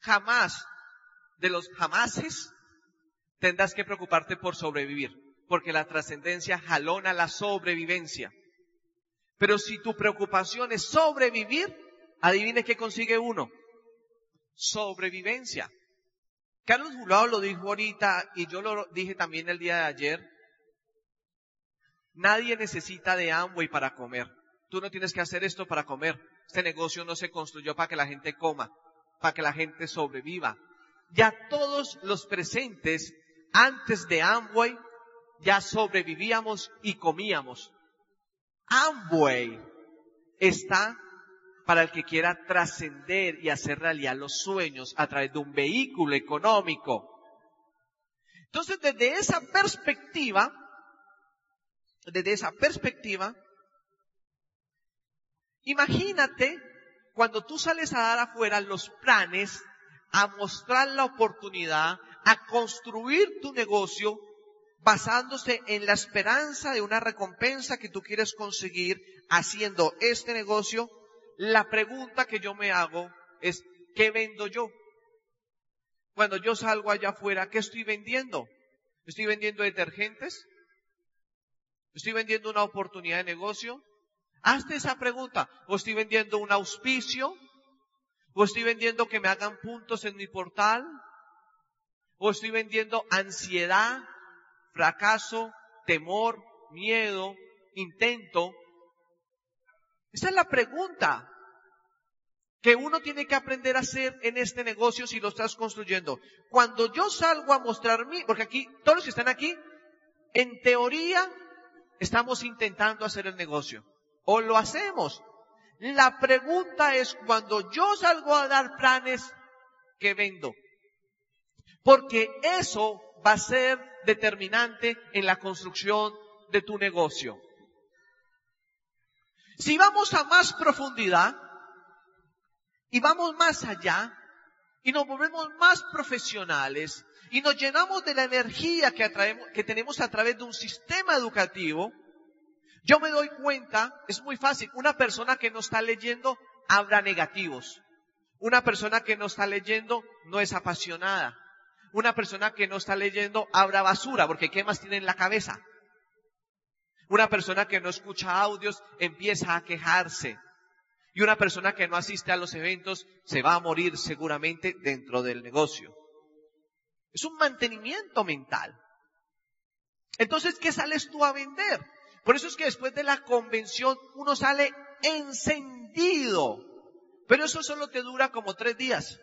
jamás 0.00 0.64
de 1.38 1.50
los 1.50 1.68
jamases 1.76 2.52
tendrás 3.42 3.74
que 3.74 3.84
preocuparte 3.84 4.36
por 4.36 4.54
sobrevivir, 4.54 5.10
porque 5.48 5.72
la 5.72 5.84
trascendencia 5.84 6.60
jalona 6.60 7.12
la 7.12 7.26
sobrevivencia. 7.26 8.32
Pero 9.36 9.58
si 9.58 9.82
tu 9.82 9.96
preocupación 9.96 10.70
es 10.70 10.84
sobrevivir, 10.84 11.66
adivine 12.20 12.62
qué 12.62 12.76
consigue 12.76 13.18
uno. 13.18 13.50
Sobrevivencia. 14.54 15.68
Carlos 16.64 16.94
Bulao 16.96 17.26
lo 17.26 17.40
dijo 17.40 17.66
ahorita 17.66 18.30
y 18.36 18.46
yo 18.46 18.62
lo 18.62 18.86
dije 18.92 19.16
también 19.16 19.48
el 19.48 19.58
día 19.58 19.78
de 19.78 19.84
ayer. 19.86 20.30
Nadie 22.14 22.56
necesita 22.56 23.16
de 23.16 23.32
Amway 23.32 23.66
para 23.66 23.96
comer. 23.96 24.28
Tú 24.70 24.80
no 24.80 24.88
tienes 24.88 25.12
que 25.12 25.20
hacer 25.20 25.42
esto 25.42 25.66
para 25.66 25.84
comer. 25.84 26.16
Este 26.46 26.62
negocio 26.62 27.04
no 27.04 27.16
se 27.16 27.32
construyó 27.32 27.74
para 27.74 27.88
que 27.88 27.96
la 27.96 28.06
gente 28.06 28.34
coma, 28.34 28.70
para 29.18 29.34
que 29.34 29.42
la 29.42 29.52
gente 29.52 29.88
sobreviva. 29.88 30.56
Ya 31.10 31.34
todos 31.50 31.98
los 32.04 32.24
presentes 32.26 33.12
antes 33.52 34.06
de 34.08 34.22
Amway 34.22 34.76
ya 35.40 35.60
sobrevivíamos 35.60 36.70
y 36.82 36.94
comíamos. 36.94 37.72
Amway 38.66 39.60
está 40.38 40.96
para 41.66 41.82
el 41.82 41.90
que 41.90 42.04
quiera 42.04 42.44
trascender 42.46 43.38
y 43.44 43.50
hacer 43.50 43.78
realidad 43.78 44.16
los 44.16 44.40
sueños 44.42 44.94
a 44.96 45.06
través 45.06 45.32
de 45.32 45.38
un 45.38 45.52
vehículo 45.52 46.14
económico. 46.14 47.08
Entonces, 48.46 48.80
desde 48.80 49.14
esa 49.14 49.40
perspectiva, 49.52 50.52
desde 52.06 52.32
esa 52.32 52.52
perspectiva, 52.52 53.34
Imagínate 55.64 56.60
cuando 57.14 57.44
tú 57.44 57.58
sales 57.58 57.92
a 57.92 58.00
dar 58.00 58.18
afuera 58.18 58.60
los 58.60 58.90
planes, 59.00 59.62
a 60.12 60.28
mostrar 60.28 60.88
la 60.88 61.04
oportunidad, 61.04 61.98
a 62.24 62.46
construir 62.46 63.40
tu 63.40 63.52
negocio 63.52 64.18
basándose 64.78 65.60
en 65.66 65.86
la 65.86 65.92
esperanza 65.92 66.72
de 66.72 66.80
una 66.80 67.00
recompensa 67.00 67.78
que 67.78 67.88
tú 67.88 68.02
quieres 68.02 68.34
conseguir 68.34 69.00
haciendo 69.30 69.94
este 70.00 70.32
negocio, 70.32 70.90
la 71.38 71.68
pregunta 71.70 72.26
que 72.26 72.40
yo 72.40 72.54
me 72.54 72.72
hago 72.72 73.10
es, 73.40 73.62
¿qué 73.94 74.10
vendo 74.10 74.46
yo? 74.46 74.68
Cuando 76.14 76.36
yo 76.36 76.54
salgo 76.54 76.90
allá 76.90 77.10
afuera, 77.10 77.48
¿qué 77.48 77.58
estoy 77.58 77.84
vendiendo? 77.84 78.46
¿Estoy 79.06 79.26
vendiendo 79.26 79.62
detergentes? 79.62 80.44
¿Estoy 81.94 82.12
vendiendo 82.12 82.50
una 82.50 82.62
oportunidad 82.62 83.18
de 83.18 83.24
negocio? 83.24 83.82
Hazte 84.42 84.76
esa 84.76 84.98
pregunta. 84.98 85.48
¿O 85.68 85.76
estoy 85.76 85.94
vendiendo 85.94 86.38
un 86.38 86.52
auspicio? 86.52 87.34
¿O 88.34 88.44
estoy 88.44 88.62
vendiendo 88.62 89.08
que 89.08 89.20
me 89.20 89.28
hagan 89.28 89.58
puntos 89.62 90.04
en 90.04 90.16
mi 90.16 90.26
portal? 90.26 90.84
¿O 92.18 92.30
estoy 92.30 92.50
vendiendo 92.50 93.04
ansiedad, 93.10 94.00
fracaso, 94.72 95.52
temor, 95.86 96.42
miedo, 96.70 97.34
intento? 97.74 98.52
Esa 100.12 100.28
es 100.28 100.34
la 100.34 100.44
pregunta 100.44 101.28
que 102.62 102.76
uno 102.76 103.00
tiene 103.00 103.26
que 103.26 103.34
aprender 103.34 103.76
a 103.76 103.80
hacer 103.80 104.16
en 104.22 104.36
este 104.36 104.62
negocio 104.62 105.06
si 105.06 105.18
lo 105.18 105.28
estás 105.28 105.56
construyendo. 105.56 106.20
Cuando 106.48 106.92
yo 106.92 107.10
salgo 107.10 107.52
a 107.52 107.58
mostrar 107.58 108.06
mí, 108.06 108.22
porque 108.26 108.42
aquí, 108.42 108.68
todos 108.84 108.96
los 108.96 109.04
que 109.04 109.10
están 109.10 109.28
aquí, 109.28 109.54
en 110.32 110.60
teoría, 110.62 111.28
estamos 111.98 112.44
intentando 112.44 113.04
hacer 113.04 113.26
el 113.26 113.36
negocio. 113.36 113.84
O 114.24 114.40
lo 114.40 114.56
hacemos. 114.56 115.22
La 115.82 116.16
pregunta 116.20 116.94
es 116.94 117.16
cuando 117.26 117.72
yo 117.72 117.96
salgo 117.96 118.36
a 118.36 118.46
dar 118.46 118.76
planes, 118.76 119.34
¿qué 119.98 120.14
vendo? 120.14 120.54
Porque 121.82 122.30
eso 122.44 123.02
va 123.26 123.32
a 123.32 123.38
ser 123.38 123.80
determinante 124.06 124.96
en 125.12 125.26
la 125.26 125.40
construcción 125.40 126.14
de 126.52 126.62
tu 126.62 126.78
negocio. 126.78 127.36
Si 129.58 129.76
vamos 129.76 130.14
a 130.14 130.22
más 130.22 130.52
profundidad 130.52 131.34
y 132.90 133.00
vamos 133.00 133.34
más 133.34 133.64
allá 133.64 134.16
y 134.84 134.92
nos 134.92 135.04
volvemos 135.04 135.48
más 135.58 135.82
profesionales 135.90 137.04
y 137.32 137.40
nos 137.40 137.56
llenamos 137.56 138.04
de 138.04 138.14
la 138.14 138.22
energía 138.22 138.92
que, 138.92 139.02
atraemos, 139.02 139.48
que 139.52 139.64
tenemos 139.64 140.00
a 140.00 140.08
través 140.08 140.38
de 140.38 140.44
un 140.44 140.54
sistema 140.54 141.16
educativo, 141.16 141.92
yo 142.82 142.98
me 142.98 143.10
doy 143.10 143.28
cuenta, 143.28 143.94
es 144.08 144.22
muy 144.22 144.36
fácil, 144.36 144.70
una 144.74 144.96
persona 144.96 145.36
que 145.36 145.50
no 145.50 145.60
está 145.60 145.80
leyendo 145.82 146.36
habrá 146.68 147.00
negativos. 147.00 147.80
Una 148.38 148.64
persona 148.64 149.04
que 149.04 149.16
no 149.16 149.26
está 149.26 149.46
leyendo 149.46 150.02
no 150.26 150.40
es 150.40 150.52
apasionada. 150.52 151.38
Una 151.92 152.14
persona 152.14 152.54
que 152.54 152.66
no 152.66 152.76
está 152.76 152.96
leyendo 152.96 153.46
habrá 153.52 153.82
basura, 153.82 154.26
porque 154.26 154.50
¿qué 154.50 154.64
más 154.64 154.80
tiene 154.80 154.96
en 154.96 155.06
la 155.06 155.14
cabeza? 155.14 155.60
Una 157.08 157.28
persona 157.28 157.68
que 157.68 157.80
no 157.80 157.88
escucha 157.88 158.40
audios 158.40 158.82
empieza 158.98 159.54
a 159.54 159.62
quejarse. 159.62 160.38
Y 161.14 161.22
una 161.22 161.36
persona 161.36 161.74
que 161.74 161.86
no 161.86 161.96
asiste 161.96 162.32
a 162.32 162.36
los 162.36 162.54
eventos 162.54 163.06
se 163.26 163.42
va 163.42 163.54
a 163.54 163.60
morir 163.60 163.96
seguramente 163.98 164.74
dentro 164.80 165.22
del 165.22 165.42
negocio. 165.42 165.94
Es 167.12 167.24
un 167.24 167.36
mantenimiento 167.36 168.24
mental. 168.24 168.74
Entonces, 170.18 170.58
¿qué 170.58 170.72
sales 170.72 171.10
tú 171.10 171.24
a 171.24 171.32
vender? 171.32 171.80
Por 172.24 172.36
eso 172.36 172.46
es 172.46 172.56
que 172.56 172.64
después 172.64 172.94
de 172.94 173.02
la 173.02 173.22
convención 173.24 173.98
uno 174.14 174.36
sale 174.36 174.72
encendido. 175.02 176.58
Pero 177.26 177.44
eso 177.44 177.62
solo 177.62 177.88
te 177.88 178.02
dura 178.02 178.30
como 178.30 178.54
tres 178.54 178.76
días. 178.76 179.18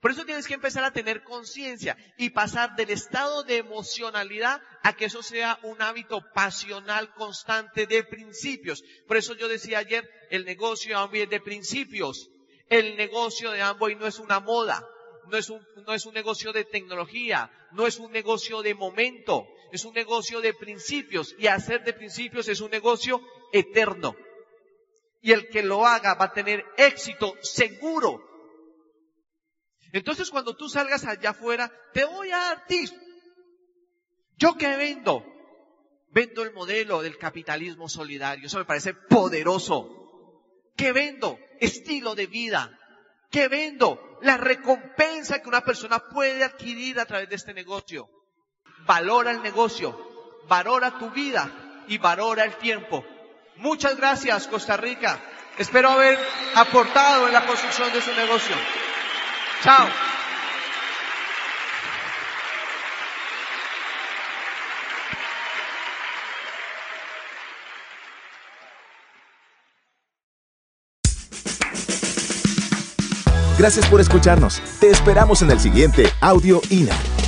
Por 0.00 0.12
eso 0.12 0.24
tienes 0.24 0.46
que 0.46 0.54
empezar 0.54 0.82
a 0.82 0.92
tener 0.92 1.22
conciencia 1.22 1.94
y 2.16 2.30
pasar 2.30 2.74
del 2.74 2.88
estado 2.88 3.42
de 3.42 3.58
emocionalidad 3.58 4.62
a 4.82 4.94
que 4.94 5.04
eso 5.04 5.22
sea 5.22 5.58
un 5.62 5.82
hábito 5.82 6.22
pasional 6.32 7.12
constante 7.12 7.86
de 7.86 8.02
principios. 8.04 8.82
Por 9.06 9.18
eso 9.18 9.34
yo 9.34 9.46
decía 9.46 9.78
ayer, 9.78 10.08
el 10.30 10.46
negocio 10.46 10.96
de 10.96 11.02
Amway 11.02 11.22
es 11.22 11.30
de 11.30 11.40
principios. 11.40 12.30
El 12.68 12.96
negocio 12.96 13.50
de 13.50 13.60
Amway 13.60 13.96
no 13.96 14.06
es 14.06 14.18
una 14.18 14.40
moda, 14.40 14.82
no 15.26 15.36
es 15.36 15.50
un, 15.50 15.60
no 15.84 15.92
es 15.92 16.06
un 16.06 16.14
negocio 16.14 16.52
de 16.52 16.64
tecnología, 16.64 17.50
no 17.72 17.86
es 17.86 17.98
un 17.98 18.10
negocio 18.10 18.62
de 18.62 18.74
momento, 18.74 19.46
es 19.72 19.84
un 19.84 19.94
negocio 19.94 20.40
de 20.40 20.54
principios 20.54 21.34
y 21.38 21.46
hacer 21.46 21.84
de 21.84 21.92
principios 21.92 22.48
es 22.48 22.60
un 22.60 22.70
negocio 22.70 23.20
eterno. 23.52 24.14
Y 25.20 25.32
el 25.32 25.48
que 25.48 25.62
lo 25.62 25.86
haga 25.86 26.14
va 26.14 26.26
a 26.26 26.32
tener 26.32 26.64
éxito 26.76 27.34
seguro 27.42 28.30
entonces 29.92 30.30
cuando 30.30 30.54
tú 30.54 30.68
salgas 30.68 31.04
allá 31.04 31.30
afuera, 31.30 31.72
te 31.92 32.04
voy 32.04 32.30
a 32.30 32.38
dar. 32.38 32.64
¿Yo 34.36 34.54
qué 34.56 34.76
vendo? 34.76 35.24
Vendo 36.10 36.42
el 36.42 36.52
modelo 36.52 37.02
del 37.02 37.18
capitalismo 37.18 37.88
solidario. 37.88 38.46
Eso 38.46 38.58
me 38.58 38.64
parece 38.64 38.94
poderoso. 38.94 39.88
¿Qué 40.76 40.92
vendo? 40.92 41.38
Estilo 41.60 42.14
de 42.14 42.26
vida. 42.26 42.76
¿Qué 43.30 43.48
vendo? 43.48 44.18
La 44.22 44.36
recompensa 44.36 45.42
que 45.42 45.48
una 45.48 45.64
persona 45.64 45.98
puede 46.08 46.42
adquirir 46.44 46.98
a 47.00 47.06
través 47.06 47.28
de 47.28 47.36
este 47.36 47.54
negocio. 47.54 48.08
Valora 48.90 49.30
el 49.30 49.40
negocio, 49.40 49.96
valora 50.48 50.98
tu 50.98 51.10
vida 51.10 51.48
y 51.86 51.98
valora 51.98 52.42
el 52.42 52.56
tiempo. 52.56 53.04
Muchas 53.58 53.96
gracias, 53.96 54.48
Costa 54.48 54.76
Rica. 54.76 55.16
Espero 55.58 55.90
haber 55.90 56.18
aportado 56.56 57.28
en 57.28 57.32
la 57.32 57.46
construcción 57.46 57.92
de 57.92 58.02
su 58.02 58.12
negocio. 58.14 58.56
Chao. 59.62 59.86
Gracias 73.56 73.86
por 73.86 74.00
escucharnos. 74.00 74.60
Te 74.80 74.90
esperamos 74.90 75.42
en 75.42 75.52
el 75.52 75.60
siguiente 75.60 76.12
Audio 76.20 76.60
INA. 76.70 77.19